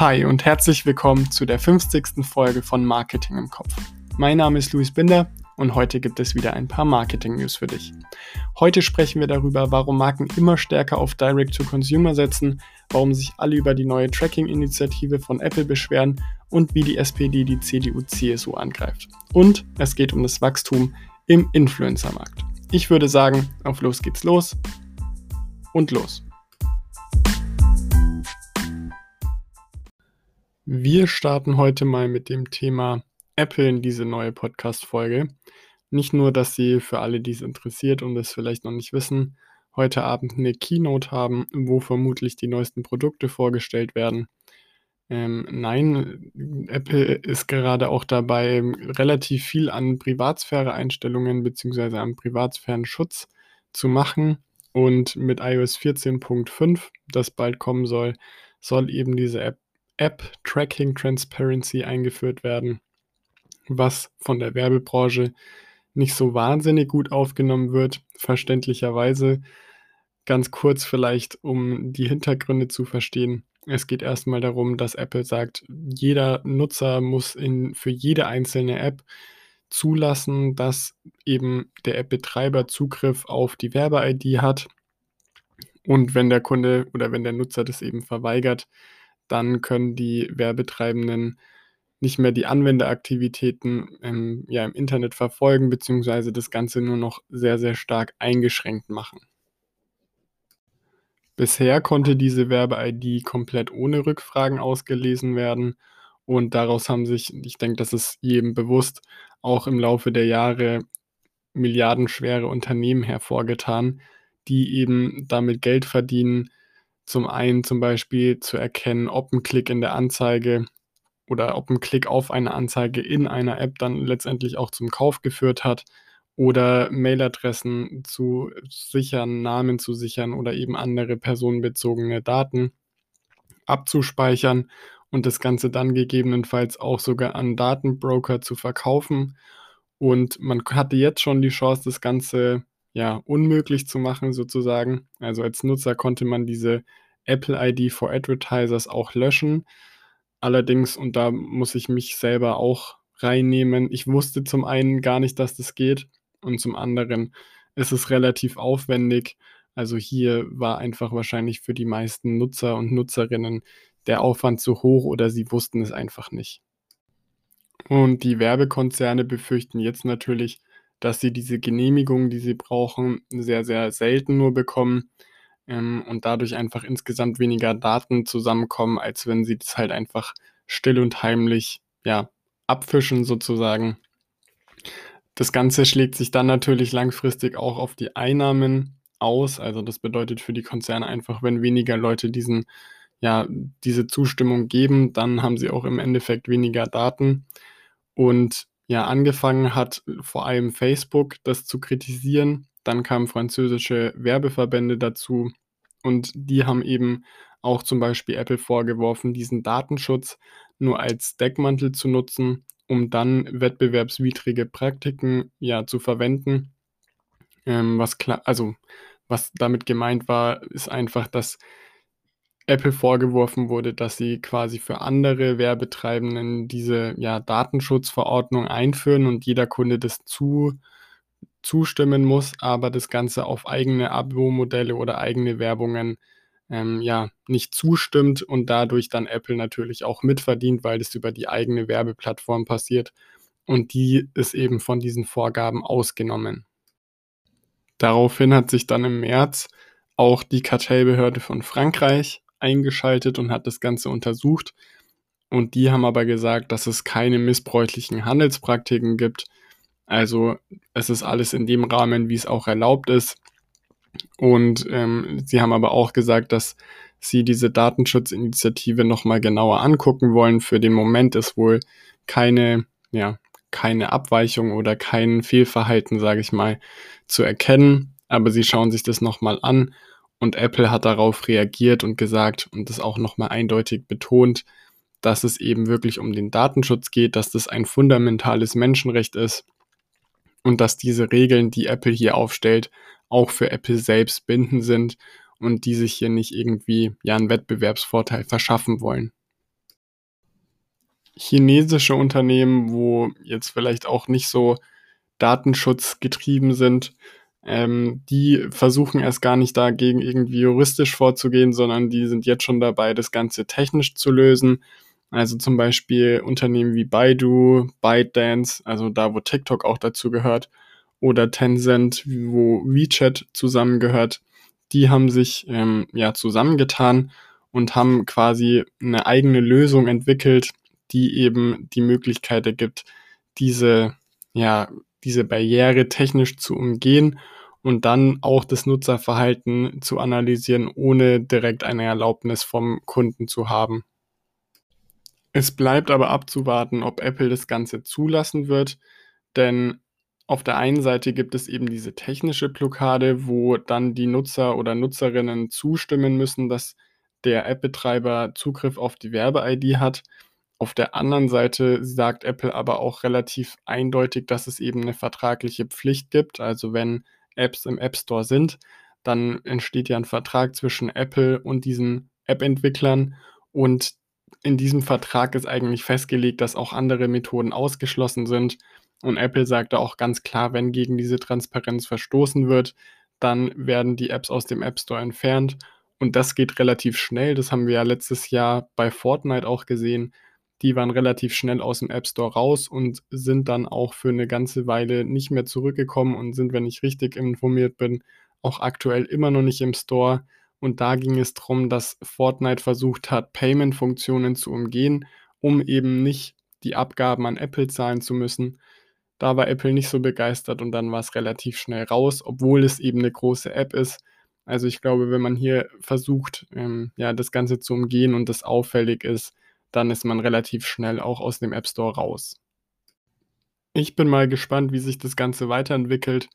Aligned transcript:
Hi 0.00 0.24
und 0.24 0.44
herzlich 0.44 0.84
willkommen 0.86 1.30
zu 1.30 1.46
der 1.46 1.60
50. 1.60 2.26
Folge 2.26 2.62
von 2.62 2.84
Marketing 2.84 3.38
im 3.38 3.48
Kopf. 3.48 3.72
Mein 4.18 4.38
Name 4.38 4.58
ist 4.58 4.72
Luis 4.72 4.90
Binder 4.90 5.30
und 5.56 5.76
heute 5.76 6.00
gibt 6.00 6.18
es 6.18 6.34
wieder 6.34 6.54
ein 6.54 6.66
paar 6.66 6.84
Marketing-News 6.84 7.54
für 7.54 7.68
dich. 7.68 7.92
Heute 8.58 8.82
sprechen 8.82 9.20
wir 9.20 9.28
darüber, 9.28 9.70
warum 9.70 9.96
Marken 9.96 10.26
immer 10.36 10.56
stärker 10.56 10.98
auf 10.98 11.14
Direct-to-Consumer 11.14 12.16
setzen, 12.16 12.60
warum 12.90 13.14
sich 13.14 13.30
alle 13.36 13.54
über 13.54 13.72
die 13.72 13.84
neue 13.84 14.10
Tracking-Initiative 14.10 15.20
von 15.20 15.38
Apple 15.38 15.64
beschweren 15.64 16.20
und 16.50 16.74
wie 16.74 16.82
die 16.82 16.96
SPD 16.96 17.44
die 17.44 17.60
CDU-CSU 17.60 18.54
angreift. 18.54 19.06
Und 19.32 19.64
es 19.78 19.94
geht 19.94 20.12
um 20.12 20.24
das 20.24 20.42
Wachstum 20.42 20.92
im 21.28 21.48
Influencer-Markt. 21.52 22.44
Ich 22.72 22.90
würde 22.90 23.08
sagen, 23.08 23.48
auf 23.62 23.80
los 23.80 24.02
geht's 24.02 24.24
los 24.24 24.56
und 25.72 25.92
los. 25.92 26.24
Wir 30.66 31.08
starten 31.08 31.58
heute 31.58 31.84
mal 31.84 32.08
mit 32.08 32.30
dem 32.30 32.50
Thema 32.50 33.04
Apple 33.36 33.68
in 33.68 33.82
diese 33.82 34.06
neue 34.06 34.32
Podcast-Folge. 34.32 35.28
Nicht 35.90 36.14
nur, 36.14 36.32
dass 36.32 36.54
Sie 36.54 36.80
für 36.80 37.00
alle, 37.00 37.20
die 37.20 37.32
es 37.32 37.42
interessiert 37.42 38.00
und 38.00 38.16
es 38.16 38.32
vielleicht 38.32 38.64
noch 38.64 38.70
nicht 38.70 38.94
wissen, 38.94 39.36
heute 39.76 40.04
Abend 40.04 40.38
eine 40.38 40.54
Keynote 40.54 41.10
haben, 41.10 41.44
wo 41.52 41.80
vermutlich 41.80 42.36
die 42.36 42.48
neuesten 42.48 42.82
Produkte 42.82 43.28
vorgestellt 43.28 43.94
werden. 43.94 44.28
Ähm, 45.10 45.46
nein, 45.50 46.32
Apple 46.68 47.16
ist 47.16 47.46
gerade 47.46 47.90
auch 47.90 48.04
dabei, 48.04 48.62
relativ 48.62 49.44
viel 49.44 49.68
an 49.68 49.98
Privatsphäre-Einstellungen 49.98 51.42
bzw. 51.42 51.98
am 51.98 52.16
Privatsphärenschutz 52.16 53.28
zu 53.74 53.88
machen. 53.88 54.38
Und 54.72 55.14
mit 55.16 55.40
iOS 55.40 55.76
14.5, 55.76 56.88
das 57.08 57.30
bald 57.30 57.58
kommen 57.58 57.84
soll, 57.84 58.14
soll 58.60 58.88
eben 58.88 59.14
diese 59.14 59.42
App 59.42 59.58
App 59.96 60.32
Tracking 60.44 60.94
Transparency 60.94 61.84
eingeführt 61.84 62.42
werden, 62.42 62.80
was 63.68 64.10
von 64.18 64.38
der 64.38 64.54
Werbebranche 64.54 65.32
nicht 65.94 66.14
so 66.14 66.34
wahnsinnig 66.34 66.88
gut 66.88 67.12
aufgenommen 67.12 67.72
wird, 67.72 68.02
verständlicherweise. 68.16 69.40
Ganz 70.26 70.50
kurz 70.50 70.84
vielleicht, 70.84 71.38
um 71.42 71.92
die 71.92 72.08
Hintergründe 72.08 72.68
zu 72.68 72.84
verstehen. 72.84 73.44
Es 73.66 73.86
geht 73.86 74.02
erstmal 74.02 74.40
darum, 74.40 74.76
dass 74.76 74.94
Apple 74.94 75.24
sagt, 75.24 75.64
jeder 75.68 76.40
Nutzer 76.44 77.00
muss 77.00 77.34
in, 77.34 77.74
für 77.74 77.90
jede 77.90 78.26
einzelne 78.26 78.78
App 78.78 79.02
zulassen, 79.70 80.54
dass 80.54 80.94
eben 81.24 81.72
der 81.84 81.98
App-Betreiber 81.98 82.68
Zugriff 82.68 83.24
auf 83.26 83.56
die 83.56 83.74
Werbe-ID 83.74 84.40
hat. 84.40 84.68
Und 85.86 86.14
wenn 86.14 86.30
der 86.30 86.40
Kunde 86.40 86.86
oder 86.94 87.12
wenn 87.12 87.24
der 87.24 87.32
Nutzer 87.32 87.64
das 87.64 87.82
eben 87.82 88.02
verweigert, 88.02 88.66
dann 89.28 89.60
können 89.60 89.96
die 89.96 90.30
Werbetreibenden 90.32 91.38
nicht 92.00 92.18
mehr 92.18 92.32
die 92.32 92.46
Anwenderaktivitäten 92.46 93.98
ähm, 94.02 94.44
ja, 94.48 94.64
im 94.64 94.72
Internet 94.72 95.14
verfolgen, 95.14 95.70
beziehungsweise 95.70 96.32
das 96.32 96.50
Ganze 96.50 96.80
nur 96.80 96.96
noch 96.96 97.20
sehr, 97.28 97.58
sehr 97.58 97.74
stark 97.74 98.14
eingeschränkt 98.18 98.90
machen. 98.90 99.20
Bisher 101.36 101.80
konnte 101.80 102.14
diese 102.14 102.48
Werbe-ID 102.48 103.24
komplett 103.24 103.72
ohne 103.72 104.06
Rückfragen 104.06 104.60
ausgelesen 104.60 105.34
werden 105.34 105.76
und 106.26 106.54
daraus 106.54 106.88
haben 106.88 107.06
sich, 107.06 107.34
ich 107.44 107.58
denke, 107.58 107.76
das 107.76 107.92
ist 107.92 108.18
jedem 108.20 108.54
bewusst, 108.54 109.02
auch 109.42 109.66
im 109.66 109.78
Laufe 109.80 110.12
der 110.12 110.26
Jahre 110.26 110.80
milliardenschwere 111.54 112.46
Unternehmen 112.46 113.02
hervorgetan, 113.02 114.00
die 114.48 114.76
eben 114.76 115.26
damit 115.28 115.62
Geld 115.62 115.84
verdienen, 115.84 116.50
zum 117.06 117.26
einen 117.26 117.64
zum 117.64 117.80
Beispiel 117.80 118.40
zu 118.40 118.56
erkennen, 118.56 119.08
ob 119.08 119.32
ein 119.32 119.42
Klick 119.42 119.70
in 119.70 119.80
der 119.80 119.94
Anzeige 119.94 120.64
oder 121.28 121.56
ob 121.56 121.70
ein 121.70 121.80
Klick 121.80 122.06
auf 122.06 122.30
eine 122.30 122.54
Anzeige 122.54 123.00
in 123.00 123.26
einer 123.26 123.60
App 123.60 123.78
dann 123.78 123.96
letztendlich 124.04 124.56
auch 124.58 124.70
zum 124.70 124.90
Kauf 124.90 125.22
geführt 125.22 125.64
hat 125.64 125.84
oder 126.36 126.90
Mailadressen 126.90 128.02
zu 128.04 128.50
sichern, 128.68 129.42
Namen 129.42 129.78
zu 129.78 129.94
sichern 129.94 130.32
oder 130.32 130.54
eben 130.54 130.76
andere 130.76 131.16
personenbezogene 131.16 132.22
Daten 132.22 132.72
abzuspeichern 133.66 134.70
und 135.10 135.26
das 135.26 135.38
Ganze 135.40 135.70
dann 135.70 135.94
gegebenenfalls 135.94 136.78
auch 136.78 136.98
sogar 136.98 137.34
an 137.36 137.56
Datenbroker 137.56 138.40
zu 138.40 138.56
verkaufen. 138.56 139.36
Und 139.98 140.40
man 140.40 140.62
hatte 140.70 140.96
jetzt 140.96 141.20
schon 141.20 141.40
die 141.40 141.50
Chance, 141.50 141.82
das 141.84 142.00
Ganze 142.00 142.64
ja, 142.94 143.20
unmöglich 143.26 143.86
zu 143.86 143.98
machen 143.98 144.32
sozusagen. 144.32 145.08
Also 145.18 145.42
als 145.42 145.64
Nutzer 145.64 145.94
konnte 145.94 146.24
man 146.24 146.46
diese 146.46 146.84
Apple 147.24 147.58
ID 147.60 147.92
for 147.92 148.10
Advertisers 148.10 148.88
auch 148.88 149.14
löschen. 149.14 149.66
Allerdings, 150.40 150.96
und 150.96 151.16
da 151.16 151.30
muss 151.30 151.74
ich 151.74 151.88
mich 151.88 152.16
selber 152.16 152.56
auch 152.56 152.96
reinnehmen, 153.18 153.88
ich 153.90 154.06
wusste 154.06 154.44
zum 154.44 154.64
einen 154.64 155.02
gar 155.02 155.20
nicht, 155.20 155.38
dass 155.38 155.56
das 155.56 155.74
geht 155.74 156.08
und 156.40 156.60
zum 156.60 156.76
anderen 156.76 157.34
ist 157.74 157.92
es 157.92 158.10
relativ 158.10 158.56
aufwendig. 158.56 159.36
Also 159.74 159.96
hier 159.96 160.46
war 160.50 160.78
einfach 160.78 161.12
wahrscheinlich 161.12 161.60
für 161.60 161.74
die 161.74 161.86
meisten 161.86 162.38
Nutzer 162.38 162.76
und 162.76 162.92
Nutzerinnen 162.92 163.62
der 164.06 164.20
Aufwand 164.20 164.60
zu 164.60 164.82
hoch 164.82 165.04
oder 165.04 165.30
sie 165.30 165.50
wussten 165.50 165.82
es 165.82 165.90
einfach 165.90 166.30
nicht. 166.30 166.62
Und 167.88 168.22
die 168.22 168.38
Werbekonzerne 168.38 169.24
befürchten 169.24 169.80
jetzt 169.80 170.04
natürlich, 170.04 170.60
dass 171.00 171.20
sie 171.20 171.32
diese 171.32 171.58
Genehmigung, 171.58 172.30
die 172.30 172.38
sie 172.38 172.54
brauchen, 172.54 173.20
sehr, 173.30 173.64
sehr 173.64 173.92
selten 173.92 174.36
nur 174.36 174.54
bekommen 174.54 175.10
ähm, 175.66 176.04
und 176.08 176.24
dadurch 176.24 176.54
einfach 176.56 176.84
insgesamt 176.84 177.38
weniger 177.38 177.74
Daten 177.74 178.26
zusammenkommen, 178.26 178.98
als 178.98 179.26
wenn 179.26 179.44
sie 179.44 179.58
das 179.58 179.76
halt 179.76 179.92
einfach 179.92 180.34
still 180.66 180.98
und 180.98 181.22
heimlich, 181.22 181.80
ja, 182.04 182.30
abfischen 182.66 183.24
sozusagen. 183.24 183.98
Das 185.34 185.52
Ganze 185.52 185.84
schlägt 185.84 186.14
sich 186.14 186.30
dann 186.30 186.46
natürlich 186.46 186.92
langfristig 186.92 187.56
auch 187.56 187.78
auf 187.78 187.94
die 187.94 188.14
Einnahmen 188.16 189.00
aus. 189.18 189.58
Also 189.60 189.82
das 189.82 189.98
bedeutet 189.98 190.40
für 190.40 190.52
die 190.52 190.62
Konzerne 190.62 191.06
einfach, 191.06 191.42
wenn 191.42 191.62
weniger 191.62 191.96
Leute 191.96 192.30
diesen, 192.30 192.66
ja, 193.20 193.46
diese 193.84 194.06
Zustimmung 194.06 194.68
geben, 194.68 195.12
dann 195.12 195.42
haben 195.42 195.58
sie 195.58 195.70
auch 195.70 195.84
im 195.84 195.98
Endeffekt 195.98 196.48
weniger 196.48 196.84
Daten. 196.86 197.46
Und 198.14 198.66
ja 198.86 199.04
angefangen 199.06 199.74
hat, 199.74 200.02
vor 200.20 200.46
allem 200.46 200.72
Facebook 200.72 201.36
das 201.44 201.64
zu 201.64 201.80
kritisieren. 201.80 202.68
Dann 202.82 203.02
kamen 203.02 203.28
französische 203.28 204.12
Werbeverbände 204.16 204.98
dazu 204.98 205.50
und 206.02 206.32
die 206.34 206.64
haben 206.64 206.82
eben 206.82 207.24
auch 207.62 207.82
zum 207.82 207.98
Beispiel 207.98 208.34
Apple 208.34 208.58
vorgeworfen, 208.58 209.32
diesen 209.32 209.62
Datenschutz 209.62 210.38
nur 210.78 211.00
als 211.00 211.36
Deckmantel 211.36 211.92
zu 211.92 212.08
nutzen, 212.08 212.66
um 212.88 213.08
dann 213.08 213.48
wettbewerbswidrige 213.58 214.66
Praktiken 214.66 215.50
ja 215.58 215.86
zu 215.86 215.98
verwenden. 215.98 216.74
Ähm, 217.64 217.98
was 217.98 218.18
klar, 218.18 218.42
also 218.44 218.74
was 219.28 219.50
damit 219.54 219.86
gemeint 219.86 220.28
war, 220.28 220.62
ist 220.70 220.90
einfach, 220.90 221.26
dass 221.26 221.58
Apple 222.66 222.92
vorgeworfen 222.92 223.68
wurde, 223.68 223.92
dass 223.92 224.16
sie 224.16 224.40
quasi 224.40 224.78
für 224.78 225.00
andere 225.02 225.58
Werbetreibenden 225.58 226.66
diese 226.66 227.14
ja, 227.18 227.40
Datenschutzverordnung 227.40 228.66
einführen 228.66 229.26
und 229.26 229.44
jeder 229.44 229.66
Kunde 229.66 229.98
das 229.98 230.24
zu, 230.24 230.78
zustimmen 231.62 232.24
muss, 232.24 232.52
aber 232.60 232.90
das 232.90 233.08
Ganze 233.08 233.44
auf 233.44 233.66
eigene 233.66 234.10
Abo-Modelle 234.10 234.94
oder 234.96 235.18
eigene 235.18 235.58
Werbungen 235.58 236.16
ähm, 236.70 237.02
ja 237.02 237.30
nicht 237.48 237.74
zustimmt 237.74 238.42
und 238.42 238.70
dadurch 238.70 239.10
dann 239.10 239.26
Apple 239.26 239.56
natürlich 239.56 240.04
auch 240.04 240.22
mitverdient, 240.22 240.84
weil 240.84 240.98
das 240.98 241.14
über 241.14 241.32
die 241.32 241.48
eigene 241.48 241.88
Werbeplattform 241.88 242.64
passiert 242.64 243.12
und 243.66 243.92
die 243.92 244.30
ist 244.34 244.54
eben 244.54 244.80
von 244.80 245.00
diesen 245.00 245.24
Vorgaben 245.24 245.84
ausgenommen. 245.84 246.64
Daraufhin 247.98 248.54
hat 248.54 248.70
sich 248.70 248.86
dann 248.86 249.04
im 249.04 249.20
März 249.20 249.68
auch 250.16 250.42
die 250.42 250.62
Kartellbehörde 250.62 251.40
von 251.40 251.62
Frankreich 251.62 252.43
eingeschaltet 252.64 253.38
und 253.38 253.52
hat 253.52 253.66
das 253.66 253.78
Ganze 253.78 254.08
untersucht. 254.08 254.74
Und 255.50 255.74
die 255.74 255.90
haben 255.90 256.04
aber 256.04 256.24
gesagt, 256.24 256.72
dass 256.72 256.86
es 256.86 257.04
keine 257.04 257.38
missbräuchlichen 257.38 258.24
Handelspraktiken 258.24 259.16
gibt. 259.16 259.44
Also 260.06 260.56
es 260.94 261.10
ist 261.10 261.22
alles 261.22 261.52
in 261.52 261.66
dem 261.66 261.84
Rahmen, 261.84 262.28
wie 262.28 262.34
es 262.34 262.46
auch 262.46 262.66
erlaubt 262.66 263.10
ist. 263.10 263.36
Und 264.38 264.86
ähm, 264.90 265.42
sie 265.44 265.60
haben 265.60 265.72
aber 265.72 265.92
auch 265.92 266.12
gesagt, 266.12 266.52
dass 266.52 266.76
sie 267.20 267.44
diese 267.44 267.70
Datenschutzinitiative 267.70 269.04
nochmal 269.04 269.40
genauer 269.40 269.80
angucken 269.80 270.32
wollen. 270.32 270.60
Für 270.60 270.80
den 270.80 270.92
Moment 270.92 271.36
ist 271.36 271.56
wohl 271.56 271.80
keine, 272.26 272.86
ja, 273.12 273.38
keine 273.70 274.12
Abweichung 274.12 274.72
oder 274.72 274.96
kein 274.96 275.42
Fehlverhalten, 275.42 276.18
sage 276.18 276.40
ich 276.40 276.52
mal, 276.52 276.80
zu 277.26 277.42
erkennen. 277.42 278.14
Aber 278.28 278.50
sie 278.50 278.64
schauen 278.64 278.90
sich 278.90 279.02
das 279.02 279.20
nochmal 279.20 279.58
an 279.62 279.94
und 280.38 280.56
Apple 280.56 280.90
hat 280.90 281.04
darauf 281.04 281.48
reagiert 281.48 282.04
und 282.04 282.16
gesagt 282.16 282.68
und 282.72 282.90
das 282.90 283.00
auch 283.00 283.18
nochmal 283.18 283.48
eindeutig 283.48 284.06
betont, 284.06 284.64
dass 285.20 285.44
es 285.44 285.58
eben 285.58 285.86
wirklich 285.86 286.18
um 286.18 286.32
den 286.32 286.50
Datenschutz 286.50 287.10
geht, 287.10 287.36
dass 287.36 287.50
das 287.50 287.68
ein 287.68 287.86
fundamentales 287.86 288.74
Menschenrecht 288.74 289.36
ist 289.36 289.64
und 290.62 290.80
dass 290.80 290.96
diese 290.96 291.32
Regeln, 291.32 291.70
die 291.70 291.86
Apple 291.86 292.12
hier 292.12 292.36
aufstellt, 292.36 292.90
auch 293.28 293.50
für 293.50 293.70
Apple 293.70 293.98
selbst 293.98 294.46
bindend 294.46 294.84
sind 294.84 295.16
und 295.60 295.86
die 295.86 295.94
sich 295.94 296.14
hier 296.14 296.28
nicht 296.28 296.52
irgendwie 296.52 297.12
ja 297.22 297.36
einen 297.36 297.48
Wettbewerbsvorteil 297.48 298.44
verschaffen 298.44 299.00
wollen. 299.00 299.32
chinesische 301.36 302.14
Unternehmen, 302.14 302.92
wo 302.92 303.30
jetzt 303.42 303.70
vielleicht 303.70 304.06
auch 304.06 304.28
nicht 304.28 304.48
so 304.48 304.76
datenschutzgetrieben 305.38 306.74
sind, 306.74 307.12
ähm, 307.66 308.22
die 308.28 308.66
versuchen 308.70 309.20
erst 309.20 309.40
gar 309.40 309.56
nicht 309.56 309.76
dagegen 309.76 310.20
irgendwie 310.20 310.60
juristisch 310.60 311.16
vorzugehen, 311.16 311.72
sondern 311.72 312.10
die 312.10 312.26
sind 312.26 312.46
jetzt 312.46 312.62
schon 312.64 312.80
dabei, 312.80 313.14
das 313.14 313.30
Ganze 313.30 313.66
technisch 313.66 314.14
zu 314.14 314.30
lösen. 314.30 314.82
Also 315.30 315.56
zum 315.56 315.76
Beispiel 315.76 316.42
Unternehmen 316.44 316.94
wie 316.94 317.04
Baidu, 317.04 317.88
ByteDance, 318.00 318.82
also 318.84 319.08
da, 319.08 319.34
wo 319.34 319.40
TikTok 319.40 319.84
auch 319.84 319.98
dazu 319.98 320.30
gehört, 320.30 320.68
oder 321.20 321.50
Tencent, 321.50 322.24
wo 322.26 322.82
WeChat 322.84 323.46
zusammengehört, 323.54 324.42
die 324.92 325.08
haben 325.08 325.30
sich 325.30 325.64
ähm, 325.68 326.06
ja 326.12 326.34
zusammengetan 326.34 327.30
und 327.70 327.96
haben 327.96 328.26
quasi 328.26 328.84
eine 329.00 329.26
eigene 329.26 329.60
Lösung 329.60 330.06
entwickelt, 330.06 330.70
die 331.12 331.38
eben 331.38 331.88
die 331.94 332.02
Möglichkeit 332.02 332.66
ergibt, 332.66 333.04
diese 333.58 334.16
ja 334.52 334.88
diese 335.24 335.44
Barriere 335.44 336.08
technisch 336.08 336.56
zu 336.56 336.74
umgehen 336.76 337.38
und 337.82 338.04
dann 338.04 338.38
auch 338.40 338.64
das 338.64 338.86
Nutzerverhalten 338.86 340.00
zu 340.00 340.18
analysieren, 340.18 340.90
ohne 340.94 341.40
direkt 341.40 341.84
eine 341.84 342.04
Erlaubnis 342.04 342.62
vom 342.62 343.00
Kunden 343.04 343.48
zu 343.48 343.68
haben. 343.68 344.04
Es 345.52 345.70
bleibt 345.70 346.10
aber 346.10 346.30
abzuwarten, 346.30 347.02
ob 347.02 347.20
Apple 347.20 347.48
das 347.48 347.66
Ganze 347.66 348.02
zulassen 348.02 348.68
wird, 348.68 348.98
denn 349.54 350.00
auf 350.46 350.62
der 350.62 350.76
einen 350.76 351.00
Seite 351.00 351.32
gibt 351.32 351.54
es 351.54 351.68
eben 351.68 351.88
diese 351.88 352.14
technische 352.14 352.68
Blockade, 352.68 353.46
wo 353.46 353.76
dann 353.76 354.14
die 354.14 354.26
Nutzer 354.26 354.76
oder 354.76 354.94
Nutzerinnen 354.94 355.70
zustimmen 355.70 356.36
müssen, 356.36 356.68
dass 356.68 356.96
der 357.44 357.66
App-Betreiber 357.66 358.52
Zugriff 358.54 358.98
auf 358.98 359.16
die 359.16 359.32
Werbe-ID 359.32 359.96
hat. 359.98 360.22
Auf 360.84 360.92
der 360.92 361.14
anderen 361.14 361.48
Seite 361.48 362.04
sagt 362.04 362.44
Apple 362.44 362.74
aber 362.74 363.00
auch 363.00 363.22
relativ 363.22 363.76
eindeutig, 363.86 364.46
dass 364.46 364.66
es 364.66 364.80
eben 364.80 365.00
eine 365.00 365.14
vertragliche 365.14 365.86
Pflicht 365.86 366.30
gibt. 366.30 366.60
Also 366.60 366.92
wenn 366.92 367.24
Apps 367.56 367.86
im 367.86 367.96
App 367.96 368.18
Store 368.18 368.44
sind, 368.44 368.78
dann 369.22 369.64
entsteht 369.64 370.10
ja 370.10 370.18
ein 370.18 370.26
Vertrag 370.26 370.76
zwischen 370.76 371.08
Apple 371.08 371.58
und 371.58 371.86
diesen 371.86 372.28
App-Entwicklern 372.44 373.34
und 373.72 374.12
in 374.62 374.76
diesem 374.76 375.00
Vertrag 375.00 375.54
ist 375.54 375.66
eigentlich 375.66 376.04
festgelegt, 376.04 376.60
dass 376.60 376.76
auch 376.76 376.92
andere 376.92 377.28
Methoden 377.28 377.72
ausgeschlossen 377.72 378.44
sind. 378.44 378.76
Und 379.22 379.38
Apple 379.38 379.64
sagte 379.64 379.98
auch 379.98 380.18
ganz 380.18 380.42
klar, 380.42 380.74
wenn 380.74 380.92
gegen 380.92 381.16
diese 381.16 381.38
Transparenz 381.38 382.06
verstoßen 382.06 382.68
wird, 382.68 382.94
dann 383.40 383.72
werden 383.74 384.16
die 384.16 384.28
Apps 384.28 384.50
aus 384.50 384.66
dem 384.66 384.82
App 384.82 385.00
Store 385.00 385.22
entfernt. 385.22 385.78
Und 386.20 386.36
das 386.36 386.54
geht 386.54 386.78
relativ 386.78 387.16
schnell. 387.16 387.54
Das 387.54 387.72
haben 387.72 387.86
wir 387.86 387.94
ja 387.94 388.02
letztes 388.02 388.50
Jahr 388.50 388.90
bei 388.96 389.10
Fortnite 389.10 389.66
auch 389.66 389.86
gesehen. 389.86 390.34
Die 390.82 390.96
waren 390.96 391.10
relativ 391.10 391.54
schnell 391.54 391.80
aus 391.80 392.00
dem 392.00 392.10
App 392.10 392.26
Store 392.26 392.52
raus 392.52 392.88
und 392.88 393.22
sind 393.30 393.68
dann 393.68 393.86
auch 393.86 394.14
für 394.14 394.30
eine 394.30 394.46
ganze 394.46 394.86
Weile 394.86 395.24
nicht 395.24 395.50
mehr 395.50 395.64
zurückgekommen 395.64 396.34
und 396.34 396.54
sind, 396.54 396.72
wenn 396.72 396.86
ich 396.86 397.02
richtig 397.02 397.36
informiert 397.36 397.96
bin, 397.96 398.22
auch 398.62 398.80
aktuell 398.80 399.24
immer 399.24 399.50
noch 399.50 399.62
nicht 399.62 399.80
im 399.80 399.94
Store. 399.94 400.44
Und 400.80 401.00
da 401.00 401.16
ging 401.16 401.38
es 401.38 401.54
darum, 401.54 401.88
dass 401.88 402.18
Fortnite 402.22 402.82
versucht 402.82 403.30
hat, 403.30 403.52
Payment-Funktionen 403.52 404.56
zu 404.56 404.72
umgehen, 404.72 405.26
um 405.60 405.80
eben 405.80 406.22
nicht 406.22 406.56
die 406.82 406.96
Abgaben 406.96 407.46
an 407.46 407.56
Apple 407.56 407.86
zahlen 407.86 408.20
zu 408.20 408.34
müssen. 408.34 408.78
Da 409.38 409.56
war 409.56 409.68
Apple 409.68 409.92
nicht 409.92 410.08
so 410.08 410.20
begeistert 410.20 410.82
und 410.82 410.92
dann 410.92 411.10
war 411.10 411.20
es 411.20 411.34
relativ 411.34 411.78
schnell 411.78 412.04
raus, 412.04 412.42
obwohl 412.44 412.84
es 412.84 413.00
eben 413.00 413.20
eine 413.20 413.32
große 413.32 413.74
App 413.74 413.94
ist. 413.94 414.22
Also 414.64 414.86
ich 414.86 415.00
glaube, 415.00 415.30
wenn 415.30 415.40
man 415.40 415.56
hier 415.56 415.88
versucht, 416.00 416.66
ähm, 416.74 417.12
ja, 417.16 417.32
das 417.32 417.50
Ganze 417.50 417.78
zu 417.78 417.94
umgehen 417.94 418.34
und 418.34 418.48
das 418.48 418.62
auffällig 418.62 419.24
ist, 419.24 419.54
dann 419.94 420.10
ist 420.10 420.24
man 420.24 420.40
relativ 420.40 420.86
schnell 420.86 421.20
auch 421.20 421.40
aus 421.40 421.58
dem 421.58 421.72
App 421.72 421.86
Store 421.86 422.14
raus. 422.14 422.56
Ich 423.92 424.16
bin 424.16 424.28
mal 424.28 424.48
gespannt, 424.48 424.92
wie 424.92 424.98
sich 424.98 425.18
das 425.18 425.36
Ganze 425.36 425.68
weiterentwickelt. 425.68 426.48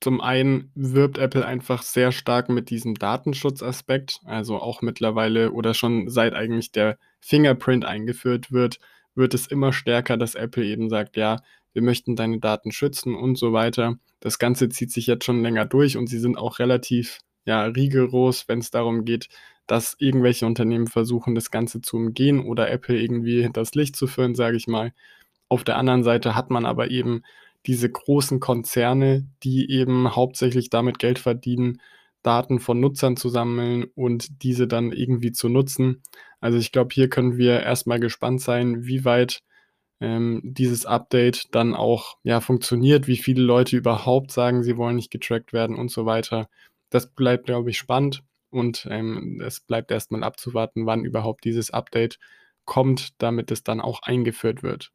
Zum 0.00 0.20
einen 0.20 0.70
wirbt 0.74 1.18
Apple 1.18 1.44
einfach 1.44 1.82
sehr 1.82 2.10
stark 2.10 2.48
mit 2.48 2.70
diesem 2.70 2.94
Datenschutzaspekt, 2.94 4.20
also 4.24 4.56
auch 4.58 4.82
mittlerweile 4.82 5.52
oder 5.52 5.74
schon 5.74 6.08
seit 6.08 6.34
eigentlich 6.34 6.72
der 6.72 6.98
Fingerprint 7.20 7.84
eingeführt 7.84 8.50
wird, 8.50 8.80
wird 9.14 9.34
es 9.34 9.46
immer 9.46 9.72
stärker, 9.72 10.16
dass 10.16 10.34
Apple 10.34 10.64
eben 10.64 10.88
sagt, 10.88 11.16
ja, 11.16 11.42
wir 11.72 11.82
möchten 11.82 12.16
deine 12.16 12.38
Daten 12.38 12.72
schützen 12.72 13.14
und 13.14 13.36
so 13.36 13.52
weiter. 13.52 13.98
Das 14.20 14.38
Ganze 14.38 14.68
zieht 14.68 14.90
sich 14.90 15.06
jetzt 15.06 15.24
schon 15.24 15.42
länger 15.42 15.66
durch 15.66 15.96
und 15.96 16.06
sie 16.06 16.18
sind 16.18 16.38
auch 16.38 16.58
relativ 16.58 17.18
ja, 17.44 17.64
rigoros, 17.64 18.48
wenn 18.48 18.60
es 18.60 18.70
darum 18.70 19.04
geht, 19.04 19.28
dass 19.66 19.96
irgendwelche 19.98 20.46
Unternehmen 20.46 20.86
versuchen, 20.86 21.34
das 21.34 21.50
Ganze 21.50 21.80
zu 21.80 21.96
umgehen 21.96 22.44
oder 22.44 22.70
Apple 22.70 23.00
irgendwie 23.00 23.42
hinters 23.42 23.74
Licht 23.74 23.96
zu 23.96 24.06
führen, 24.06 24.34
sage 24.34 24.56
ich 24.56 24.66
mal. 24.66 24.92
Auf 25.48 25.64
der 25.64 25.76
anderen 25.76 26.02
Seite 26.02 26.34
hat 26.34 26.50
man 26.50 26.66
aber 26.66 26.90
eben 26.90 27.22
diese 27.66 27.90
großen 27.90 28.40
Konzerne, 28.40 29.26
die 29.42 29.70
eben 29.70 30.14
hauptsächlich 30.14 30.70
damit 30.70 30.98
Geld 30.98 31.18
verdienen, 31.18 31.80
Daten 32.22 32.58
von 32.58 32.80
Nutzern 32.80 33.16
zu 33.16 33.28
sammeln 33.28 33.84
und 33.94 34.42
diese 34.42 34.66
dann 34.66 34.92
irgendwie 34.92 35.32
zu 35.32 35.48
nutzen. 35.48 36.02
Also 36.40 36.58
ich 36.58 36.72
glaube, 36.72 36.94
hier 36.94 37.08
können 37.08 37.36
wir 37.36 37.60
erstmal 37.62 38.00
gespannt 38.00 38.40
sein, 38.40 38.86
wie 38.86 39.04
weit 39.04 39.40
ähm, 40.00 40.40
dieses 40.44 40.86
Update 40.86 41.54
dann 41.54 41.74
auch 41.74 42.16
ja, 42.22 42.40
funktioniert, 42.40 43.06
wie 43.08 43.16
viele 43.16 43.42
Leute 43.42 43.76
überhaupt 43.76 44.32
sagen, 44.32 44.62
sie 44.62 44.76
wollen 44.76 44.96
nicht 44.96 45.10
getrackt 45.10 45.52
werden 45.52 45.76
und 45.76 45.90
so 45.90 46.06
weiter. 46.06 46.48
Das 46.94 47.08
bleibt, 47.08 47.46
glaube 47.46 47.70
ich, 47.70 47.78
spannend 47.78 48.22
und 48.50 48.86
ähm, 48.88 49.42
es 49.44 49.58
bleibt 49.58 49.90
erstmal 49.90 50.22
abzuwarten, 50.22 50.86
wann 50.86 51.04
überhaupt 51.04 51.42
dieses 51.42 51.72
Update 51.72 52.20
kommt, 52.66 53.20
damit 53.20 53.50
es 53.50 53.64
dann 53.64 53.80
auch 53.80 54.02
eingeführt 54.02 54.62
wird. 54.62 54.92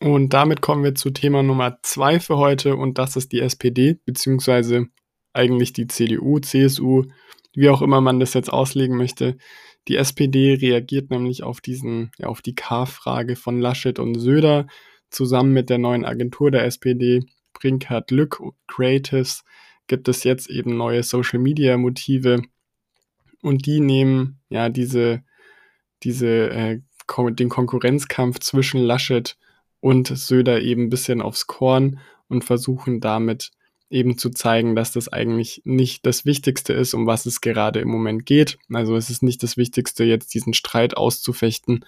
Und 0.00 0.30
damit 0.30 0.60
kommen 0.60 0.82
wir 0.82 0.96
zu 0.96 1.10
Thema 1.10 1.44
Nummer 1.44 1.78
zwei 1.82 2.18
für 2.18 2.36
heute 2.36 2.74
und 2.74 2.98
das 2.98 3.14
ist 3.14 3.30
die 3.30 3.38
SPD, 3.38 4.00
beziehungsweise 4.06 4.88
eigentlich 5.32 5.72
die 5.72 5.86
CDU, 5.86 6.40
CSU, 6.40 7.04
wie 7.52 7.68
auch 7.68 7.80
immer 7.80 8.00
man 8.00 8.18
das 8.18 8.34
jetzt 8.34 8.52
auslegen 8.52 8.96
möchte. 8.96 9.36
Die 9.86 9.94
SPD 9.94 10.54
reagiert 10.54 11.12
nämlich 11.12 11.44
auf 11.44 11.60
diesen, 11.60 12.10
ja, 12.18 12.26
auf 12.26 12.42
die 12.42 12.56
K-Frage 12.56 13.36
von 13.36 13.60
Laschet 13.60 14.00
und 14.00 14.16
Söder 14.16 14.66
zusammen 15.10 15.52
mit 15.52 15.70
der 15.70 15.78
neuen 15.78 16.04
Agentur 16.04 16.50
der 16.50 16.64
SPD, 16.64 17.20
Brinkert 17.54 18.10
Lück 18.10 18.40
Creatives, 18.66 19.44
gibt 19.86 20.08
es 20.08 20.24
jetzt 20.24 20.50
eben 20.50 20.76
neue 20.76 21.02
Social 21.02 21.38
Media 21.38 21.76
Motive 21.76 22.42
und 23.42 23.66
die 23.66 23.80
nehmen 23.80 24.40
ja 24.48 24.68
diese, 24.68 25.22
diese, 26.02 26.50
äh, 26.50 26.80
den 27.30 27.48
Konkurrenzkampf 27.48 28.40
zwischen 28.40 28.80
Laschet 28.82 29.36
und 29.80 30.08
Söder 30.08 30.62
eben 30.62 30.84
ein 30.84 30.90
bisschen 30.90 31.20
aufs 31.20 31.46
Korn 31.46 32.00
und 32.28 32.44
versuchen 32.44 33.00
damit 33.00 33.52
eben 33.90 34.16
zu 34.16 34.30
zeigen, 34.30 34.74
dass 34.74 34.92
das 34.92 35.08
eigentlich 35.08 35.62
nicht 35.64 36.06
das 36.06 36.24
Wichtigste 36.24 36.72
ist, 36.72 36.94
um 36.94 37.06
was 37.06 37.26
es 37.26 37.40
gerade 37.40 37.80
im 37.80 37.88
Moment 37.88 38.26
geht. 38.26 38.58
Also 38.72 38.96
es 38.96 39.10
ist 39.10 39.22
nicht 39.22 39.42
das 39.42 39.56
Wichtigste, 39.56 40.04
jetzt 40.04 40.32
diesen 40.34 40.54
Streit 40.54 40.96
auszufechten, 40.96 41.84